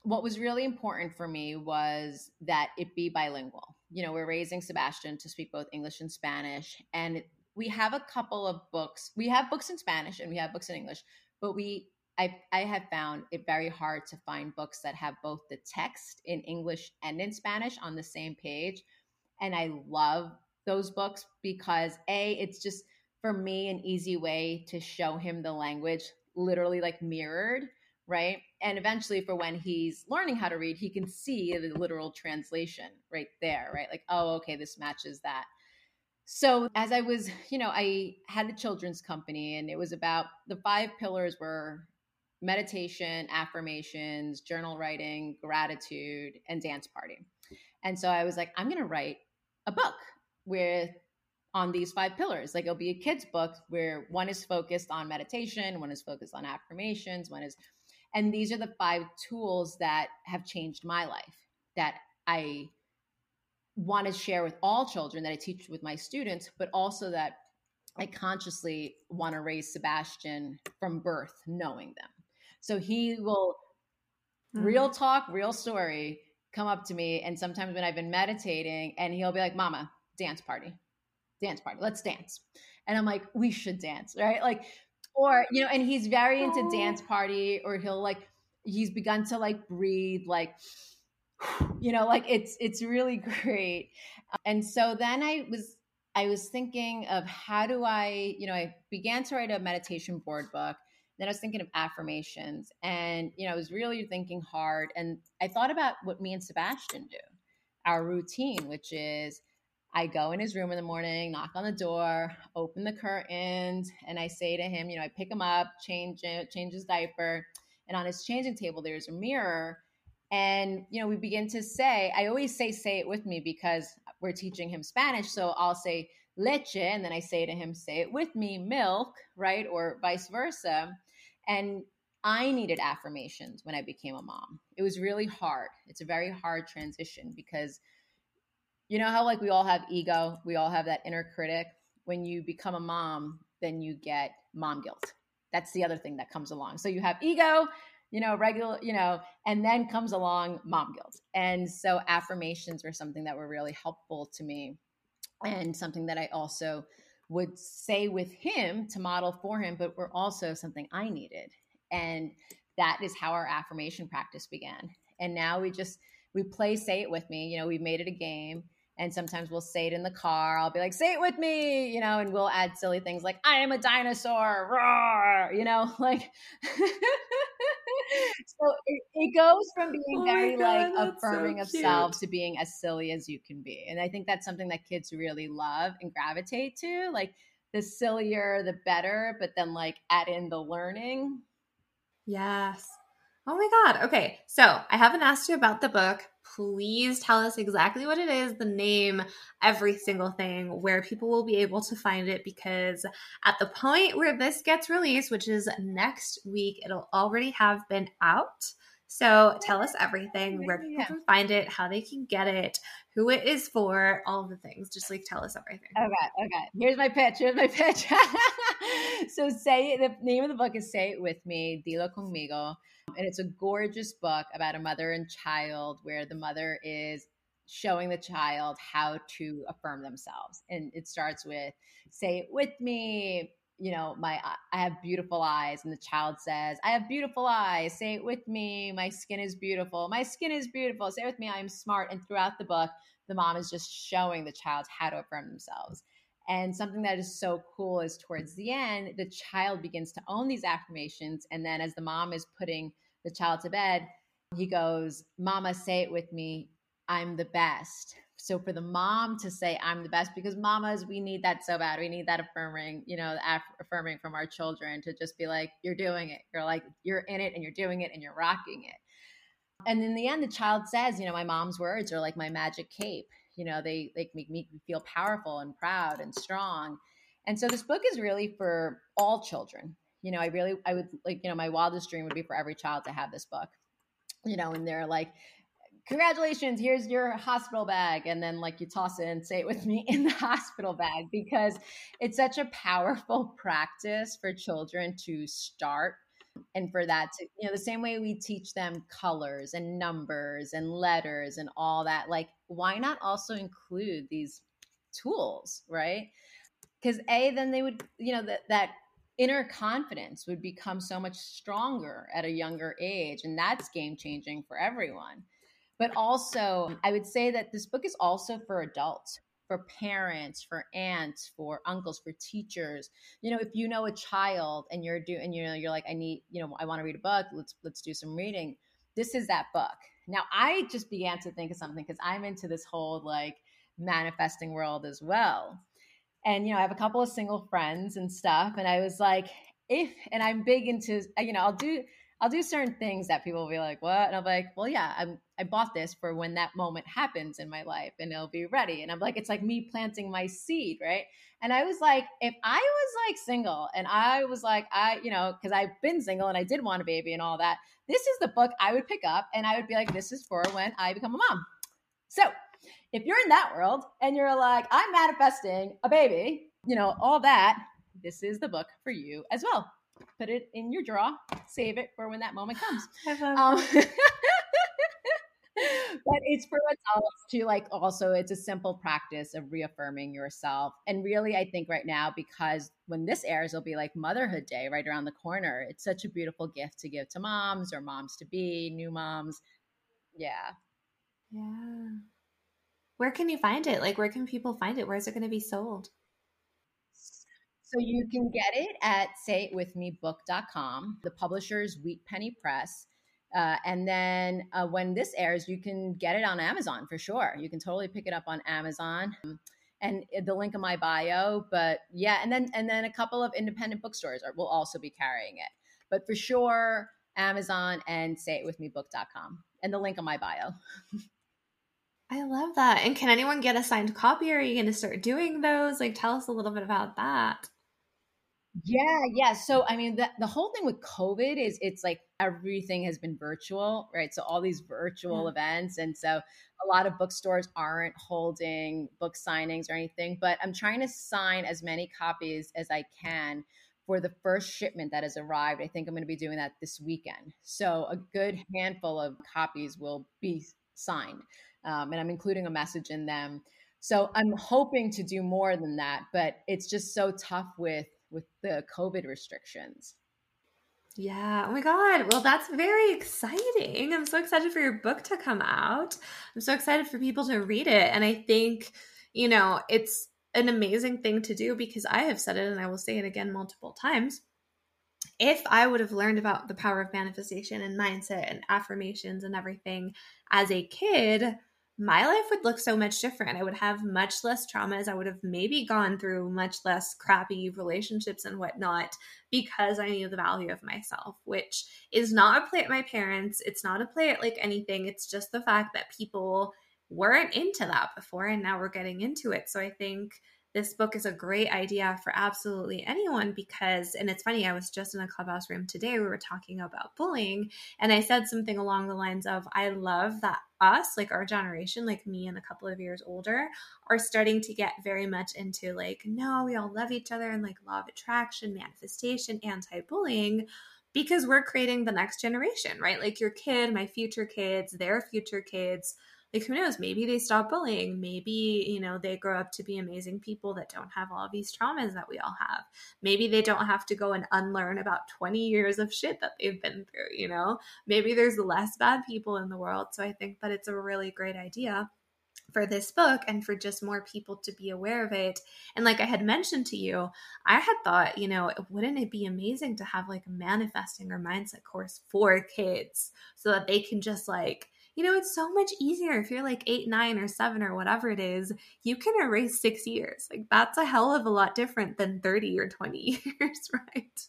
[0.04, 3.76] what was really important for me was that it be bilingual.
[3.92, 7.22] You know, we're raising Sebastian to speak both English and Spanish and
[7.60, 9.12] we have a couple of books.
[9.18, 11.04] We have books in Spanish and we have books in English,
[11.42, 15.42] but we I, I have found it very hard to find books that have both
[15.50, 18.82] the text in English and in Spanish on the same page.
[19.42, 20.32] And I love
[20.66, 22.84] those books because A, it's just
[23.22, 26.04] for me an easy way to show him the language
[26.36, 27.64] literally like mirrored,
[28.08, 28.40] right?
[28.62, 32.90] And eventually for when he's learning how to read, he can see the literal translation
[33.14, 33.88] right there, right?
[33.92, 35.46] Like, oh, okay, this matches that.
[36.32, 40.28] So as I was, you know, I had a children's company and it was about
[40.48, 41.88] the five pillars were
[42.40, 47.26] meditation, affirmations, journal writing, gratitude, and dance party.
[47.84, 49.18] And so I was like, I'm going to write
[49.66, 49.96] a book
[50.46, 50.92] with
[51.56, 52.54] on these five pillars.
[52.54, 56.36] Like it'll be a kid's book where one is focused on meditation, one is focused
[56.36, 57.58] on affirmations, one is,
[58.14, 61.96] and these are the five tools that have changed my life that
[62.28, 62.70] I
[63.76, 67.34] want to share with all children that I teach with my students, but also that
[67.98, 72.10] I consciously want to raise Sebastian from birth, knowing them.
[72.62, 73.56] So he will,
[74.56, 74.66] mm-hmm.
[74.66, 76.20] real talk, real story,
[76.54, 77.22] come up to me.
[77.22, 80.74] And sometimes when I've been meditating, and he'll be like, Mama, dance party,
[81.42, 82.42] dance party, let's dance.
[82.88, 84.42] And I'm like, we should dance, right?
[84.42, 84.64] Like,
[85.16, 86.72] or, you know, and he's very into oh.
[86.72, 88.28] dance party, or he'll like,
[88.64, 90.54] he's begun to like breathe, like,
[91.80, 93.92] you know, like it's, it's really great.
[94.46, 95.76] And so then I was,
[96.16, 100.20] I was thinking of how do I, you know, I began to write a meditation
[100.20, 100.76] board book
[101.20, 104.90] then I was thinking of affirmations and, you know, I was really thinking hard.
[104.96, 107.18] And I thought about what me and Sebastian do,
[107.86, 109.42] our routine, which is
[109.94, 113.92] I go in his room in the morning, knock on the door, open the curtains,
[114.08, 116.86] and I say to him, you know, I pick him up, change it, change his
[116.86, 117.46] diaper.
[117.90, 119.80] And on his changing table, there's a mirror.
[120.32, 123.88] And, you know, we begin to say, I always say, say it with me because
[124.22, 125.30] we're teaching him Spanish.
[125.30, 129.16] So I'll say leche, and then I say to him, say it with me, milk,
[129.36, 129.66] right?
[129.72, 130.96] Or vice versa.
[131.48, 131.84] And
[132.24, 134.60] I needed affirmations when I became a mom.
[134.78, 135.70] It was really hard.
[135.88, 137.80] It's a very hard transition because
[138.90, 141.68] you know how like we all have ego, we all have that inner critic.
[142.06, 145.14] When you become a mom, then you get mom guilt.
[145.54, 146.80] That's the other thing that comes along.
[146.80, 147.68] So you have ego,
[148.12, 151.20] you know, regular, you know, and then comes along mom guilt.
[151.36, 154.78] And so affirmations were something that were really helpful to me
[155.44, 156.86] and something that I also
[157.30, 161.52] would say with him to model for him, but were also something I needed.
[161.92, 162.32] And
[162.78, 164.90] that is how our affirmation practice began.
[165.20, 166.00] And now we just
[166.34, 167.48] we play say it with me.
[167.48, 168.64] You know, we've made it a game.
[168.98, 170.58] And sometimes we'll say it in the car.
[170.58, 173.38] I'll be like, say it with me, you know, and we'll add silly things like,
[173.46, 176.30] I am a dinosaur, roar, you know, like
[178.46, 182.28] so it, it, goes from being oh very God, like affirming so of self to
[182.28, 183.86] being as silly as you can be.
[183.90, 187.10] And I think that's something that kids really love and gravitate to.
[187.12, 187.34] Like
[187.74, 191.42] the sillier, the better, but then like add in the learning.
[192.26, 192.88] Yes.
[193.48, 194.04] Oh my God.
[194.06, 194.40] Okay.
[194.48, 196.22] So I haven't asked you about the book.
[196.56, 199.22] Please tell us exactly what it is, the name,
[199.62, 202.44] every single thing, where people will be able to find it.
[202.44, 203.06] Because
[203.46, 208.08] at the point where this gets released, which is next week, it'll already have been
[208.22, 208.72] out.
[209.12, 212.78] So tell us everything, where people can find it, how they can get it,
[213.16, 214.88] who it is for, all the things.
[214.90, 215.90] Just like tell us everything.
[215.98, 216.66] Okay, okay.
[216.80, 217.40] Here's my pitch.
[217.40, 218.06] Here's my pitch.
[219.34, 222.76] so say the name of the book is Say It With Me, Dilo Conmigo.
[223.18, 227.26] And it's a gorgeous book about a mother and child where the mother is
[227.68, 230.64] showing the child how to affirm themselves.
[230.70, 231.74] And it starts with,
[232.10, 234.40] say it with me, you know, my
[234.74, 237.98] I have beautiful eyes and the child says, I have beautiful eyes.
[237.98, 238.92] Say it with me.
[238.92, 240.10] My skin is beautiful.
[240.10, 241.10] My skin is beautiful.
[241.12, 241.50] Say it with me.
[241.50, 242.12] I'm smart.
[242.12, 242.90] And throughout the book,
[243.30, 246.04] the mom is just showing the child how to affirm themselves.
[246.50, 250.48] And something that is so cool is towards the end, the child begins to own
[250.48, 251.46] these affirmations.
[251.52, 252.92] And then as the mom is putting
[253.24, 254.08] the child to bed,
[254.56, 256.72] he goes, Mama, say it with me.
[257.08, 258.16] I'm the best.
[258.38, 261.78] So for the mom to say, I'm the best, because mamas, we need that so
[261.78, 262.00] bad.
[262.00, 263.36] We need that affirming, you know,
[263.82, 266.42] affirming from our children to just be like, you're doing it.
[266.54, 268.96] You're like, you're in it and you're doing it and you're rocking it.
[269.88, 272.50] And in the end, the child says, you know, my mom's words are like my
[272.50, 273.28] magic cape
[273.60, 276.98] you know they like make me feel powerful and proud and strong.
[277.48, 279.96] And so this book is really for all children.
[280.22, 282.56] You know i really i would like you know my wildest dream would be for
[282.56, 283.70] every child to have this book
[284.46, 285.32] you know and they're like
[286.10, 288.24] congratulations here's your hospital bag.
[288.26, 291.28] And then like you toss it and say it with me in the hospital bag
[291.32, 291.78] because
[292.20, 296.16] it's such a powerful practice for children to start
[296.76, 300.74] and for that to you know the same way we teach them colors and numbers
[300.74, 304.62] and letters and all that like why not also include these
[305.12, 306.28] tools right?
[307.02, 308.92] Because a then they would you know that that
[309.38, 314.64] inner confidence would become so much stronger at a younger age and that's game changing
[314.68, 315.44] for everyone.
[315.98, 320.84] But also i would say that this book is also for adults for parents, for
[320.96, 323.12] aunts, for uncles, for teachers.
[323.42, 326.14] You know, if you know a child and you're doing, you know, you're like, I
[326.14, 327.46] need, you know, I want to read a book.
[327.54, 328.76] Let's let's do some reading.
[329.16, 329.92] This is that book.
[330.28, 333.58] Now, I just began to think of something because I'm into this whole like
[334.00, 335.80] manifesting world as well.
[336.46, 339.20] And you know, I have a couple of single friends and stuff, and I was
[339.20, 339.46] like,
[339.88, 342.04] if and I'm big into, you know, I'll do
[342.42, 345.14] I'll do certain things that people will be like, "What?" And I'm like, "Well, yeah,
[345.18, 348.66] I'm I bought this for when that moment happens in my life, and it'll be
[348.66, 351.26] ready." And I'm like, it's like me planting my seed, right?
[351.62, 355.30] And I was like, if I was like single and I was like, I, you
[355.30, 358.22] know, because I've been single and I did want a baby and all that, this
[358.22, 360.64] is the book I would pick up and I would be like, this is for
[360.72, 361.66] when I become a mom.
[362.30, 362.44] So
[363.12, 367.42] if you're in that world and you're like, I'm manifesting a baby, you know, all
[367.42, 367.78] that,
[368.24, 369.92] this is the book for you as well.
[370.40, 371.32] Put it in your drawer,
[371.68, 373.08] save it for when that moment comes.
[373.42, 373.84] Um,
[376.26, 380.94] but it's for adults to like also it's a simple practice of reaffirming yourself.
[381.08, 384.88] And really i think right now because when this airs it'll be like motherhood day
[384.92, 385.86] right around the corner.
[385.90, 389.62] It's such a beautiful gift to give to moms or moms to be new moms.
[390.36, 390.72] Yeah.
[391.52, 392.10] Yeah.
[393.18, 394.02] Where can you find it?
[394.02, 395.08] Like where can people find it?
[395.08, 396.10] Where's it going to be sold
[397.92, 403.08] so you can get it at sayitwithmebook.com the publisher's wheat penny press
[403.56, 407.56] uh, and then uh, when this airs, you can get it on Amazon for sure.
[407.58, 409.36] You can totally pick it up on Amazon.
[410.02, 413.52] And the link in my bio, but yeah, and then and then a couple of
[413.54, 415.70] independent bookstores are, will also be carrying it.
[416.10, 420.72] But for sure, Amazon and sayitwithmebook.com and the link in my bio.
[422.32, 423.02] I love that.
[423.04, 424.54] And can anyone get a signed copy?
[424.54, 426.00] Are you going to start doing those?
[426.00, 427.68] Like, tell us a little bit about that.
[428.84, 429.54] Yeah, yeah.
[429.54, 433.36] So I mean, the, the whole thing with COVID is it's like everything has been
[433.38, 434.34] virtual, right?
[434.34, 435.52] So all these virtual yeah.
[435.52, 440.38] events, and so a lot of bookstores aren't holding book signings or anything.
[440.40, 443.66] But I'm trying to sign as many copies as I can
[444.06, 445.82] for the first shipment that has arrived.
[445.82, 447.54] I think I'm going to be doing that this weekend.
[447.64, 451.42] So a good handful of copies will be signed,
[451.86, 453.62] um, and I'm including a message in them.
[454.00, 458.46] So I'm hoping to do more than that, but it's just so tough with with
[458.62, 460.16] the COVID restrictions.
[461.16, 461.66] Yeah.
[461.68, 462.32] Oh my God.
[462.32, 464.14] Well, that's very exciting.
[464.14, 466.16] I'm so excited for your book to come out.
[466.56, 468.10] I'm so excited for people to read it.
[468.14, 468.92] And I think,
[469.34, 472.88] you know, it's an amazing thing to do because I have said it and I
[472.88, 474.42] will say it again multiple times.
[475.40, 479.56] If I would have learned about the power of manifestation and mindset and affirmations and
[479.56, 480.14] everything
[480.52, 481.56] as a kid,
[482.00, 483.58] my life would look so much different.
[483.58, 485.10] I would have much less traumas.
[485.10, 489.14] I would have maybe gone through much less crappy relationships and whatnot
[489.52, 491.84] because I knew the value of myself, which
[492.14, 493.62] is not a play at my parents.
[493.66, 495.08] It's not a play at like anything.
[495.08, 496.74] It's just the fact that people
[497.10, 499.70] weren't into that before and now we're getting into it.
[499.70, 500.32] So I think
[500.74, 504.90] this book is a great idea for absolutely anyone because, and it's funny, I was
[504.90, 506.20] just in a clubhouse room today.
[506.20, 510.42] We were talking about bullying, and I said something along the lines of, I love
[510.42, 513.68] that us, like our generation, like me and a couple of years older,
[514.10, 517.64] are starting to get very much into like, no, we all love each other and
[517.64, 520.68] like law of attraction, manifestation, anti bullying
[521.12, 523.20] because we're creating the next generation, right?
[523.20, 526.16] Like your kid, my future kids, their future kids
[526.54, 529.98] like who knows maybe they stop bullying maybe you know they grow up to be
[529.98, 532.84] amazing people that don't have all these traumas that we all have.
[533.22, 536.82] Maybe they don't have to go and unlearn about 20 years of shit that they've
[536.82, 537.80] been through you know?
[538.08, 540.08] Maybe there's less bad people in the world.
[540.12, 542.10] So i think that it's a really great idea
[542.74, 545.60] for this book and for just more people to be aware of it.
[545.96, 547.30] And like I had mentioned to you,
[547.66, 551.40] I had thought, you know, wouldn't it be amazing to have like a manifesting or
[551.40, 554.88] mindset course for kids so that they can just like
[555.20, 558.30] you know, it's so much easier if you're like eight, nine, or seven, or whatever
[558.30, 558.72] it is,
[559.04, 560.48] you can erase six years.
[560.50, 563.20] Like, that's a hell of a lot different than 30 or 20
[563.60, 564.48] years, right?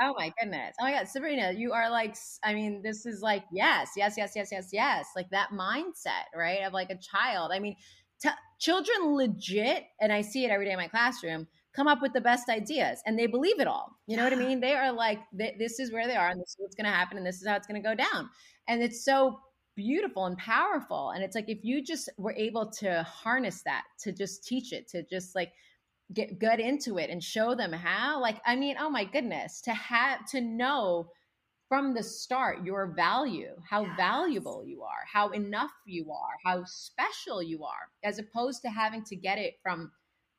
[0.00, 0.76] Oh my goodness.
[0.80, 1.08] Oh my God.
[1.08, 5.08] Sabrina, you are like, I mean, this is like, yes, yes, yes, yes, yes, yes.
[5.16, 6.62] Like that mindset, right?
[6.62, 7.50] Of like a child.
[7.52, 7.74] I mean,
[8.22, 8.28] t-
[8.60, 12.20] children legit, and I see it every day in my classroom, come up with the
[12.20, 13.96] best ideas and they believe it all.
[14.06, 14.60] You know what I mean?
[14.60, 17.16] They are like, this is where they are and this is what's going to happen
[17.16, 18.30] and this is how it's going to go down.
[18.68, 19.40] And it's so
[19.76, 21.10] beautiful and powerful.
[21.10, 24.88] And it's like, if you just were able to harness that, to just teach it,
[24.88, 25.52] to just like,
[26.14, 29.74] get gut into it and show them how like i mean oh my goodness to
[29.74, 31.06] have to know
[31.68, 33.92] from the start your value how yes.
[33.94, 39.04] valuable you are how enough you are how special you are as opposed to having
[39.04, 39.92] to get it from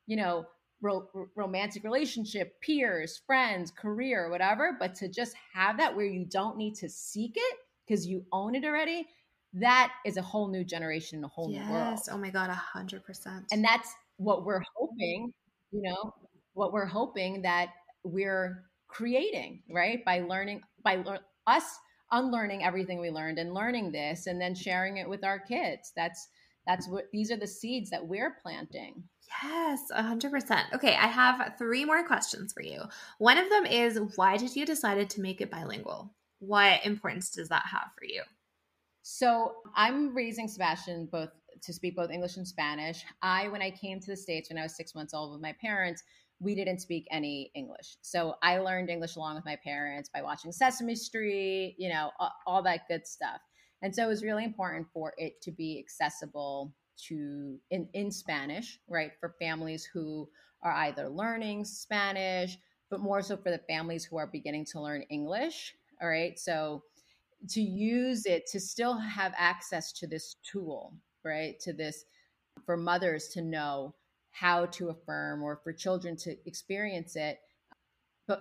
[0.08, 0.44] you know
[0.80, 6.56] ro- romantic relationship, peers, friends, career, whatever, but to just have that where you don't
[6.56, 7.56] need to seek it
[7.90, 9.06] because you own it already,
[9.52, 11.66] that is a whole new generation, and a whole yes.
[11.66, 11.88] new world.
[11.90, 12.08] Yes.
[12.10, 13.46] Oh my God, a hundred percent.
[13.50, 15.32] And that's what we're hoping,
[15.72, 16.14] you know,
[16.54, 17.70] what we're hoping that
[18.04, 20.04] we're creating, right?
[20.04, 21.64] By learning, by lear- us
[22.12, 25.92] unlearning everything we learned and learning this and then sharing it with our kids.
[25.96, 26.28] That's
[26.66, 29.02] that's what these are the seeds that we're planting.
[29.42, 30.74] Yes, 100%.
[30.74, 32.82] Okay, I have three more questions for you.
[33.18, 36.12] One of them is why did you decide to make it bilingual?
[36.40, 38.22] What importance does that have for you?
[39.02, 41.30] So, I'm raising Sebastian both
[41.62, 43.04] to speak both English and Spanish.
[43.22, 45.54] I when I came to the states when I was 6 months old with my
[45.60, 46.02] parents,
[46.38, 47.96] we didn't speak any English.
[48.02, 52.32] So, I learned English along with my parents by watching Sesame Street, you know, all,
[52.46, 53.40] all that good stuff.
[53.82, 56.74] And so it was really important for it to be accessible
[57.08, 59.12] to in, in Spanish, right?
[59.18, 60.28] For families who
[60.62, 62.58] are either learning Spanish,
[62.90, 65.74] but more so for the families who are beginning to learn English.
[66.00, 66.38] All right.
[66.38, 66.82] So
[67.50, 70.94] to use it to still have access to this tool,
[71.24, 71.58] right?
[71.60, 72.04] To this
[72.66, 73.94] for mothers to know
[74.30, 77.38] how to affirm or for children to experience it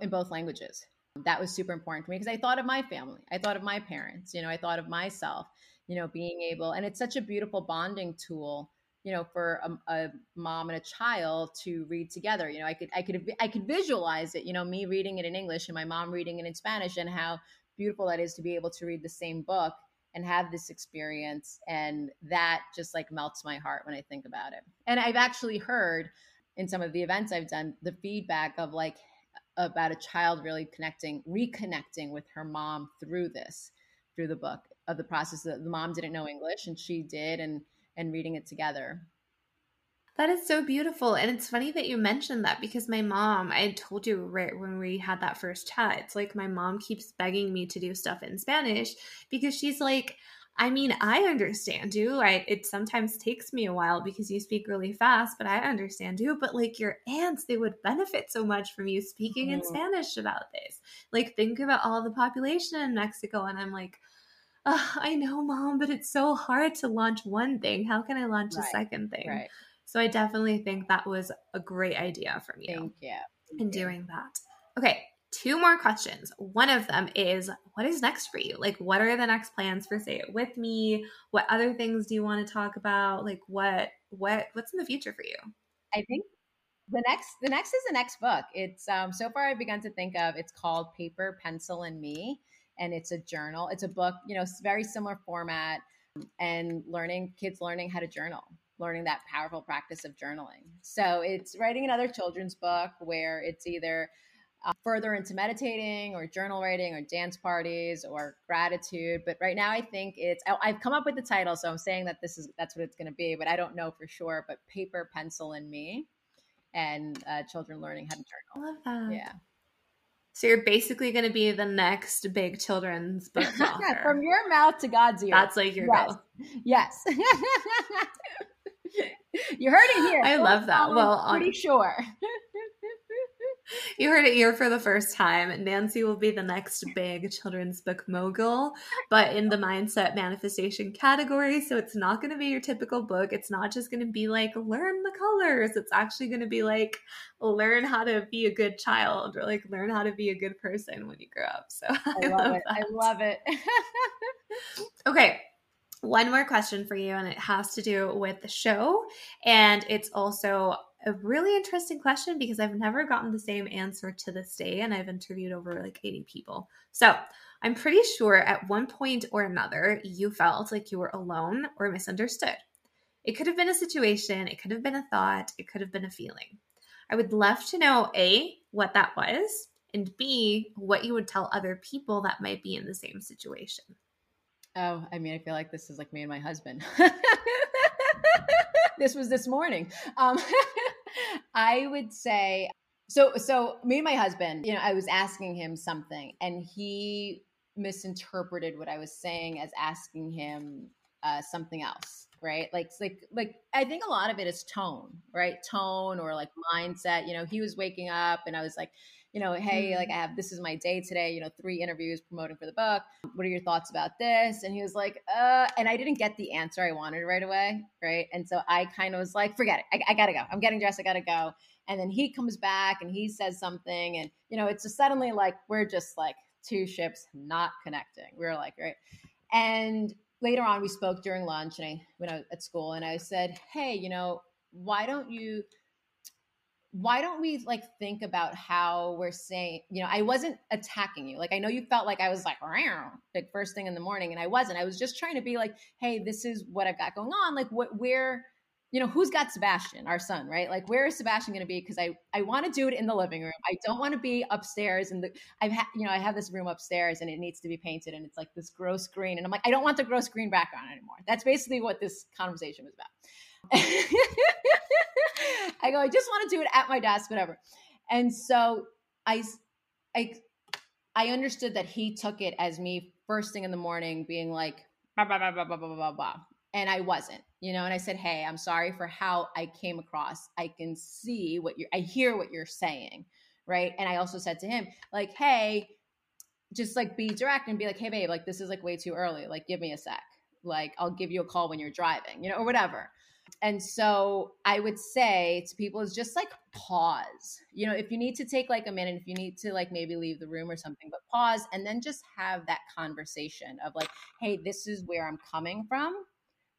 [0.02, 0.86] in both languages
[1.26, 3.22] that was super important to me because I thought of my family.
[3.32, 5.48] I thought of my parents, you know, I thought of myself,
[5.88, 8.72] you know, being able, and it's such a beautiful bonding tool,
[9.04, 12.50] you know, for a, a, mom and a child to read together.
[12.50, 15.26] You know, I could, I could, I could visualize it, you know, me reading it
[15.26, 17.40] in English and my mom reading it in Spanish and how
[17.78, 19.74] beautiful that is to be able to read the same book
[20.16, 21.60] and have this experience.
[21.68, 24.64] And that just like melts my heart when I think about it.
[24.86, 26.10] And I've actually heard
[26.58, 28.96] in some of the events I've done the feedback of like,
[29.58, 33.72] about a child really connecting, reconnecting with her mom through this,
[34.16, 37.40] through the book of the process that the mom didn't know English and she did,
[37.40, 37.62] and
[38.00, 39.02] and reading it together.
[40.18, 41.16] That is so beautiful.
[41.16, 44.80] And it's funny that you mentioned that because my mom, I told you right when
[44.80, 48.22] we had that first chat, it's like my mom keeps begging me to do stuff
[48.24, 48.96] in Spanish
[49.30, 50.18] because she's like,
[50.58, 52.20] I mean, I understand you.
[52.20, 56.20] I it sometimes takes me a while because you speak really fast, but I understand
[56.20, 56.38] you.
[56.38, 59.60] But like your aunts, they would benefit so much from you speaking mm-hmm.
[59.60, 60.82] in Spanish about this.
[61.14, 64.02] Like think about all the population in Mexico, and I'm like,
[64.66, 67.86] I know, mom, but it's so hard to launch one thing.
[67.86, 68.66] How can I launch right.
[68.66, 69.28] a second thing?
[69.28, 69.50] Right.
[69.86, 72.76] So I definitely think that was a great idea from you.
[72.76, 73.16] Thank you.
[73.50, 74.40] Thank in doing that.
[74.78, 75.02] Okay,
[75.32, 76.32] two more questions.
[76.38, 78.56] One of them is what is next for you?
[78.58, 81.06] Like what are the next plans for Say It With Me?
[81.32, 83.26] What other things do you want to talk about?
[83.26, 85.36] Like what what what's in the future for you?
[85.94, 86.24] I think
[86.92, 88.46] the next the next is the next book.
[88.54, 92.40] It's um so far I've begun to think of it's called Paper, Pencil and Me
[92.80, 93.70] and it's a journal.
[93.70, 95.82] It's a book, you know, very similar format
[96.40, 98.44] and learning kids learning how to journal
[98.80, 100.64] learning that powerful practice of journaling.
[100.82, 104.10] So it's writing another children's book where it's either
[104.66, 109.22] uh, further into meditating or journal writing or dance parties or gratitude.
[109.26, 111.78] But right now, I think it's I, have come up with the title, so I'm
[111.78, 114.08] saying that this is that's what it's going to be, but I don't know for
[114.08, 114.46] sure.
[114.48, 116.08] But paper, pencil, and me,
[116.74, 118.74] and uh, children learning how to journal.
[118.74, 119.16] Love that.
[119.16, 119.32] Yeah.
[120.40, 124.00] So you're basically going to be the next big children's book author.
[124.02, 125.32] From your mouth to God's ear.
[125.32, 126.08] That's like your yes.
[126.08, 126.22] goal.
[126.64, 127.04] Yes.
[129.58, 130.22] you heard it here.
[130.24, 130.92] I love that.
[130.92, 131.94] Well, pretty on, sure.
[133.98, 135.64] You heard it here for the first time.
[135.64, 138.74] Nancy will be the next big children's book mogul,
[139.10, 141.62] but in the mindset manifestation category.
[141.62, 143.34] So it's not going to be your typical book.
[143.34, 145.72] It's not just going to be like, learn the colors.
[145.76, 146.98] It's actually going to be like,
[147.40, 150.58] learn how to be a good child or like learn how to be a good
[150.60, 151.68] person when you grow up.
[151.70, 152.64] So I, I love, love, it.
[152.68, 153.40] I love it.
[155.08, 155.42] okay
[156.02, 159.04] one more question for you, and it has to do with the show.
[159.46, 160.76] And it's also
[161.06, 164.94] a really interesting question because I've never gotten the same answer to this day, and
[164.94, 166.70] I've interviewed over like 80 people.
[166.92, 167.16] So
[167.62, 171.92] I'm pretty sure at one point or another, you felt like you were alone or
[171.92, 172.58] misunderstood.
[173.24, 175.92] It could have been a situation, it could have been a thought, it could have
[175.92, 176.58] been a feeling.
[177.10, 181.50] I would love to know A, what that was, and B, what you would tell
[181.52, 183.86] other people that might be in the same situation.
[184.76, 186.86] Oh, I mean, I feel like this is like me and my husband.
[189.00, 189.92] this was this morning.
[190.18, 190.38] Um,
[191.60, 192.70] I would say
[193.10, 193.34] so.
[193.36, 197.44] So me and my husband, you know, I was asking him something, and he
[197.76, 200.88] misinterpreted what I was saying as asking him
[201.24, 202.70] uh, something else, right?
[202.72, 203.56] Like, like, like.
[203.74, 205.58] I think a lot of it is tone, right?
[205.70, 207.28] Tone or like mindset.
[207.28, 208.92] You know, he was waking up, and I was like,
[209.34, 210.18] you know, hey, like mm-hmm.
[210.18, 213.04] I have this is my day today, you know, three interviews promoting for the book.
[213.36, 214.64] What are your thoughts about this?
[214.64, 217.84] And he was like, uh, and I didn't get the answer I wanted right away.
[218.02, 218.28] Right.
[218.34, 219.86] And so I kind of was like, forget it.
[219.94, 220.42] I, I gotta go.
[220.52, 221.00] I'm getting dressed.
[221.00, 221.52] I gotta go.
[221.88, 224.18] And then he comes back and he says something.
[224.18, 226.36] And, you know, it's just suddenly like we're just like
[226.68, 228.30] two ships not connecting.
[228.38, 228.96] We are like, right.
[229.52, 233.06] And later on, we spoke during lunch and I, when I was at school and
[233.06, 235.64] I said, hey, you know, why don't you
[236.92, 241.38] why don't we like think about how we're saying, you know, I wasn't attacking you.
[241.38, 242.58] Like I know you felt like I was like,
[243.36, 244.80] like first thing in the morning, and I wasn't.
[244.80, 247.54] I was just trying to be like, hey, this is what I've got going on.
[247.54, 248.46] Like what where
[248.92, 251.80] you know who's got sebastian our son right like where is sebastian going to be
[251.80, 254.20] because i i want to do it in the living room i don't want to
[254.20, 255.30] be upstairs and the
[255.62, 258.16] i've had you know i have this room upstairs and it needs to be painted
[258.16, 260.50] and it's like this gross green and i'm like i don't want the gross green
[260.50, 263.10] background anymore that's basically what this conversation was about
[265.82, 267.58] I go, I just want to do it at my desk, whatever.
[268.10, 268.86] And so
[269.26, 269.44] I,
[270.16, 270.34] I,
[271.16, 274.84] I understood that he took it as me first thing in the morning being like,
[275.16, 276.36] blah, blah, blah, blah, blah, blah, blah, blah.
[276.74, 280.00] And I wasn't, you know, and I said, Hey, I'm sorry for how I came
[280.00, 280.50] across.
[280.58, 283.26] I can see what you're, I hear what you're saying.
[283.66, 283.94] Right.
[284.00, 285.90] And I also said to him, like, Hey,
[286.74, 289.14] just like be direct and be like, Hey, babe, like, this is like way too
[289.14, 289.48] early.
[289.48, 290.22] Like, give me a sec.
[290.64, 293.10] Like, I'll give you a call when you're driving, you know, or whatever.
[293.62, 297.62] And so I would say to people is just like pause.
[297.74, 299.92] You know, if you need to take like a minute, if you need to like
[299.92, 303.94] maybe leave the room or something, but pause and then just have that conversation of
[303.96, 306.24] like, hey, this is where I'm coming from.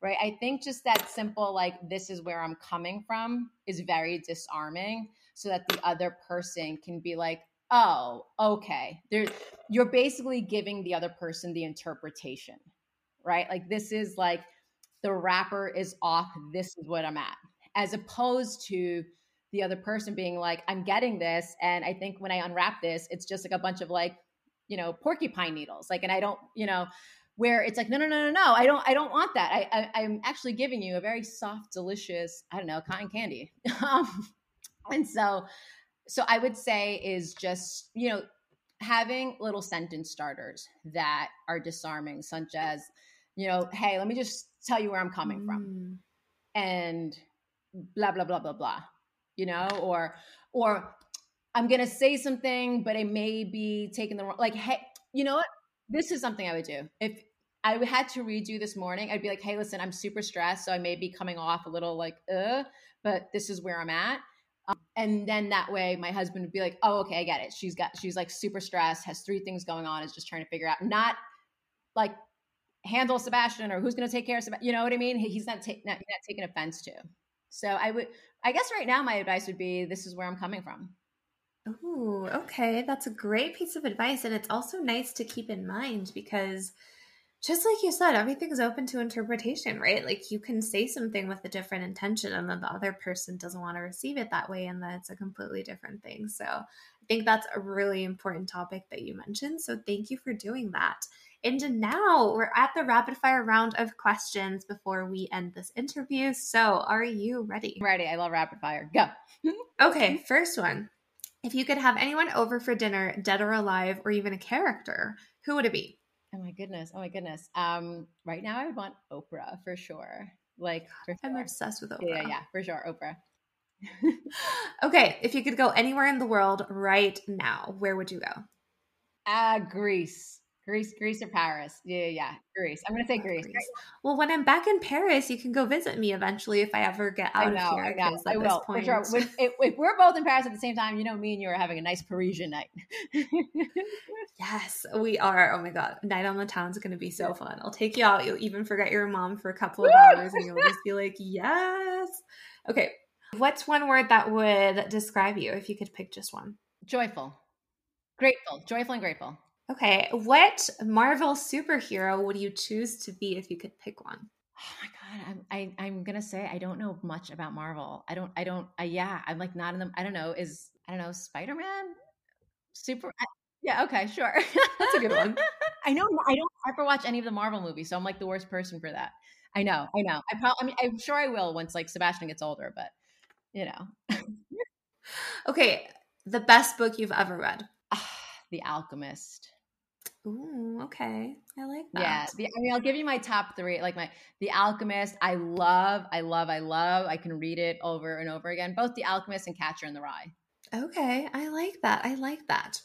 [0.02, 0.16] Right.
[0.18, 5.10] I think just that simple, like, this is where I'm coming from is very disarming
[5.34, 9.02] so that the other person can be like, oh, okay.
[9.10, 9.26] There,
[9.68, 12.54] you're basically giving the other person the interpretation,
[13.24, 13.46] right?
[13.50, 14.40] Like, this is like,
[15.02, 16.28] the wrapper is off.
[16.52, 17.36] This is what I'm at,
[17.76, 19.04] as opposed to
[19.52, 21.54] the other person being like, I'm getting this.
[21.60, 24.16] And I think when I unwrap this, it's just like a bunch of like,
[24.68, 25.88] you know, porcupine needles.
[25.90, 26.86] Like, and I don't, you know,
[27.36, 29.50] where it's like, no, no, no, no, no, I don't, I don't want that.
[29.50, 33.52] I, I am actually giving you a very soft, delicious, I don't know, cotton candy.
[33.82, 34.28] um,
[34.90, 35.46] and so,
[36.06, 38.22] so I would say is just, you know,
[38.80, 42.82] having little sentence starters that are disarming, such as,
[43.40, 45.46] you know, hey, let me just tell you where I'm coming mm.
[45.46, 45.98] from.
[46.54, 47.16] And
[47.96, 48.80] blah, blah, blah, blah, blah.
[49.36, 50.14] You know, or
[50.52, 50.94] or
[51.54, 54.80] I'm gonna say something, but it may be taken the wrong like, hey,
[55.12, 55.46] you know what?
[55.88, 56.88] This is something I would do.
[57.00, 57.22] If
[57.64, 60.64] I had to redo this morning, I'd be like, hey, listen, I'm super stressed.
[60.64, 62.64] So I may be coming off a little like, uh,
[63.02, 64.20] but this is where I'm at.
[64.68, 67.52] Um, and then that way my husband would be like, oh, okay, I get it.
[67.52, 70.48] She's got, she's like super stressed, has three things going on, is just trying to
[70.48, 71.16] figure out, not
[71.96, 72.14] like
[72.84, 74.66] handle Sebastian or who's going to take care of Sebastian.
[74.66, 75.18] You know what I mean?
[75.18, 76.92] He's not, ta- not, not taking offense to.
[77.50, 78.08] So I would,
[78.44, 80.90] I guess right now my advice would be this is where I'm coming from.
[81.82, 82.82] Oh, okay.
[82.86, 84.24] That's a great piece of advice.
[84.24, 86.72] And it's also nice to keep in mind because
[87.42, 90.04] just like you said, everything's open to interpretation, right?
[90.04, 93.60] Like you can say something with a different intention and then the other person doesn't
[93.60, 96.28] want to receive it that way and then it's a completely different thing.
[96.28, 99.62] So I think that's a really important topic that you mentioned.
[99.62, 101.00] So thank you for doing that.
[101.42, 106.34] And now we're at the rapid fire round of questions before we end this interview.
[106.34, 107.78] So, are you ready?
[107.80, 108.06] Ready.
[108.06, 108.90] I love rapid fire.
[108.92, 109.06] Go.
[109.80, 110.90] okay, first one.
[111.42, 115.16] If you could have anyone over for dinner, dead or alive, or even a character,
[115.46, 115.98] who would it be?
[116.34, 116.92] Oh my goodness.
[116.94, 117.48] Oh my goodness.
[117.54, 120.30] Um, right now I would want Oprah for sure.
[120.58, 121.30] Like for sure.
[121.30, 122.02] I'm obsessed with Oprah.
[122.02, 122.84] Yeah, yeah, for sure.
[122.86, 123.16] Oprah.
[124.82, 128.42] okay, if you could go anywhere in the world right now, where would you go?
[129.26, 130.39] Uh Greece.
[130.66, 131.80] Greece, Greece or Paris?
[131.84, 132.82] Yeah, yeah, Greece.
[132.86, 133.44] I'm gonna say Greece.
[133.44, 133.70] Greece.
[134.02, 137.10] Well, when I'm back in Paris, you can go visit me eventually if I ever
[137.10, 137.84] get out know, of here.
[137.84, 138.18] I know.
[138.26, 138.84] I will point...
[138.84, 139.20] for sure.
[139.20, 141.48] If, if, we're both in Paris at the same time, you know, me and you
[141.48, 142.70] are having a nice Parisian night.
[144.38, 145.54] yes, we are.
[145.54, 147.58] Oh my god, night on the town is gonna be so fun.
[147.62, 148.26] I'll take you out.
[148.26, 151.16] You'll even forget your mom for a couple of hours, and you'll just be like,
[151.18, 152.08] yes.
[152.68, 152.92] Okay,
[153.38, 156.56] what's one word that would describe you if you could pick just one?
[156.84, 157.40] Joyful,
[158.18, 159.38] grateful, joyful, and grateful.
[159.70, 160.08] Okay.
[160.12, 164.18] What Marvel superhero would you choose to be if you could pick one?
[164.58, 168.04] Oh my god, I'm I, I'm gonna say I don't know much about Marvel.
[168.08, 170.70] I don't I don't uh, yeah I'm like not in the I don't know is
[170.88, 171.94] I don't know Spider Man
[172.72, 173.24] super I,
[173.62, 174.34] yeah okay sure
[174.78, 175.36] that's a good one.
[175.86, 178.26] I know I don't ever watch any of the Marvel movies, so I'm like the
[178.26, 179.12] worst person for that.
[179.56, 182.28] I know I know I probably I mean, I'm sure I will once like Sebastian
[182.28, 182.88] gets older, but
[183.52, 184.18] you know.
[185.48, 185.88] okay,
[186.26, 187.64] the best book you've ever read.
[188.50, 189.50] the Alchemist.
[190.26, 191.36] Ooh, okay.
[191.58, 192.00] I like that.
[192.02, 192.26] Yeah.
[192.36, 193.80] The, I mean, I'll give you my top three.
[193.80, 194.10] Like my
[194.40, 197.06] The Alchemist, I love, I love, I love.
[197.06, 198.74] I can read it over and over again.
[198.76, 200.32] Both The Alchemist and Catcher in the Rye.
[200.74, 201.28] Okay.
[201.32, 202.04] I like that.
[202.04, 202.80] I like that.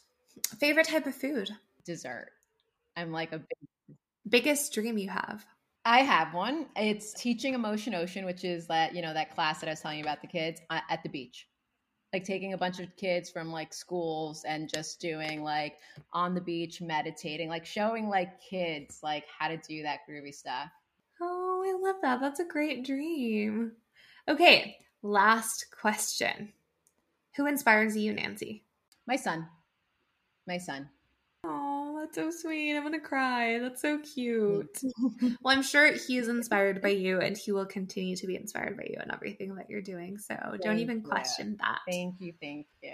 [0.60, 1.50] Favorite type of food?
[1.86, 2.32] Dessert.
[2.96, 5.46] I'm like a big biggest dream you have.
[5.84, 6.66] I have one.
[6.76, 10.00] It's teaching Emotion Ocean, which is that, you know, that class that I was telling
[10.00, 11.48] you about the kids uh, at the beach
[12.16, 15.80] like taking a bunch of kids from like schools and just doing like
[16.14, 20.70] on the beach meditating, like showing like kids like how to do that groovy stuff.
[21.20, 22.22] Oh, I love that.
[22.22, 23.74] That's a great dream.
[24.30, 26.54] Okay, last question.
[27.36, 28.64] Who inspires you, Nancy?
[29.06, 29.50] My son.
[30.48, 30.88] My son.
[32.06, 32.76] That's so sweet.
[32.76, 33.60] I'm to cry.
[33.60, 34.80] That's so cute.
[35.22, 38.88] well, I'm sure he's inspired by you and he will continue to be inspired by
[38.90, 40.18] you and everything that you're doing.
[40.18, 41.58] So thank don't even question you.
[41.62, 41.80] that.
[41.90, 42.34] Thank you.
[42.40, 42.92] Thank you.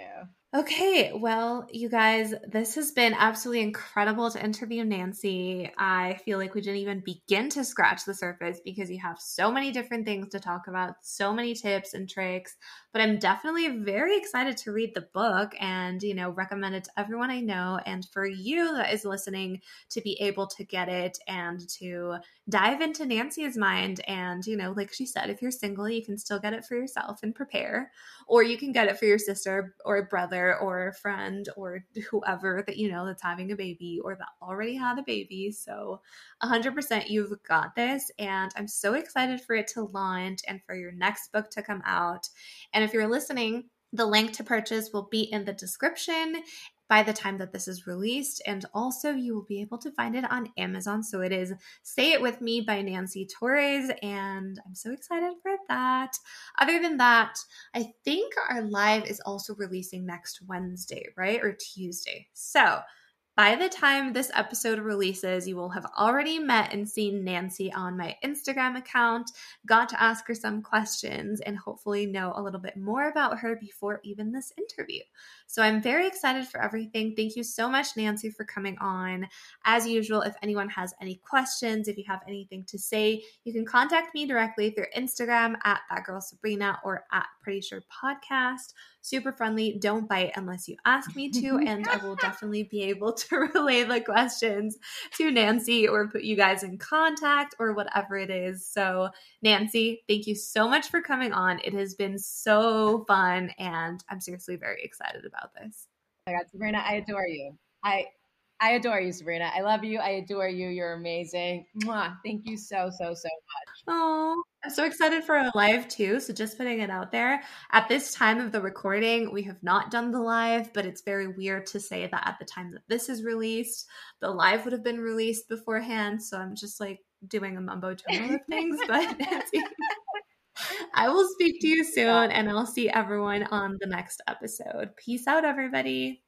[0.54, 5.72] Okay, well, you guys, this has been absolutely incredible to interview Nancy.
[5.78, 9.50] I feel like we didn't even begin to scratch the surface because you have so
[9.50, 12.54] many different things to talk about, so many tips and tricks.
[12.92, 16.90] But I'm definitely very excited to read the book and, you know, recommend it to
[16.98, 21.16] everyone I know and for you that is listening to be able to get it
[21.28, 22.16] and to
[22.50, 24.00] dive into Nancy's mind.
[24.06, 26.74] And, you know, like she said, if you're single, you can still get it for
[26.76, 27.90] yourself and prepare,
[28.26, 32.62] or you can get it for your sister or brother or a friend or whoever
[32.66, 35.50] that you know that's having a baby or that already had a baby.
[35.52, 36.00] So
[36.42, 38.10] 100% you've got this.
[38.18, 41.82] And I'm so excited for it to launch and for your next book to come
[41.84, 42.28] out.
[42.72, 46.36] And if you're listening, the link to purchase will be in the description
[46.92, 48.42] by the time that this is released.
[48.46, 51.02] And also, you will be able to find it on Amazon.
[51.02, 53.90] So it is Say It With Me by Nancy Torres.
[54.02, 56.12] And I'm so excited for that.
[56.60, 57.38] Other than that,
[57.74, 61.42] I think our live is also releasing next Wednesday, right?
[61.42, 62.26] Or Tuesday.
[62.34, 62.80] So,
[63.34, 67.96] by the time this episode releases, you will have already met and seen Nancy on
[67.96, 69.30] my Instagram account,
[69.64, 73.56] got to ask her some questions, and hopefully know a little bit more about her
[73.56, 75.00] before even this interview.
[75.46, 77.14] So I'm very excited for everything.
[77.16, 79.26] Thank you so much, Nancy, for coming on.
[79.64, 83.64] As usual, if anyone has any questions, if you have anything to say, you can
[83.64, 89.32] contact me directly through Instagram at that girl Sabrina or at Pretty Sure Podcast super
[89.32, 89.76] friendly.
[89.78, 91.58] Don't bite unless you ask me to.
[91.72, 94.78] And I will definitely be able to relay the questions
[95.16, 98.66] to Nancy or put you guys in contact or whatever it is.
[98.66, 99.10] So,
[99.42, 101.60] Nancy, thank you so much for coming on.
[101.64, 103.50] It has been so fun.
[103.58, 105.88] And I'm seriously very excited about this.
[106.26, 107.56] Oh my God, Sabrina, I adore you.
[107.84, 108.06] I
[108.62, 109.50] I adore you, Sabrina.
[109.52, 109.98] I love you.
[109.98, 110.68] I adore you.
[110.68, 111.66] You're amazing.
[111.82, 112.16] Mwah.
[112.24, 113.82] Thank you so, so, so much.
[113.88, 116.20] Oh, I'm so excited for a live too.
[116.20, 117.42] So just putting it out there.
[117.72, 121.26] At this time of the recording, we have not done the live, but it's very
[121.26, 123.88] weird to say that at the time that this is released,
[124.20, 126.22] the live would have been released beforehand.
[126.22, 128.78] So I'm just like doing a mumbo jumbo of things.
[128.86, 129.16] But
[130.94, 134.94] I will speak to you soon and I'll see everyone on the next episode.
[134.96, 136.22] Peace out, everybody.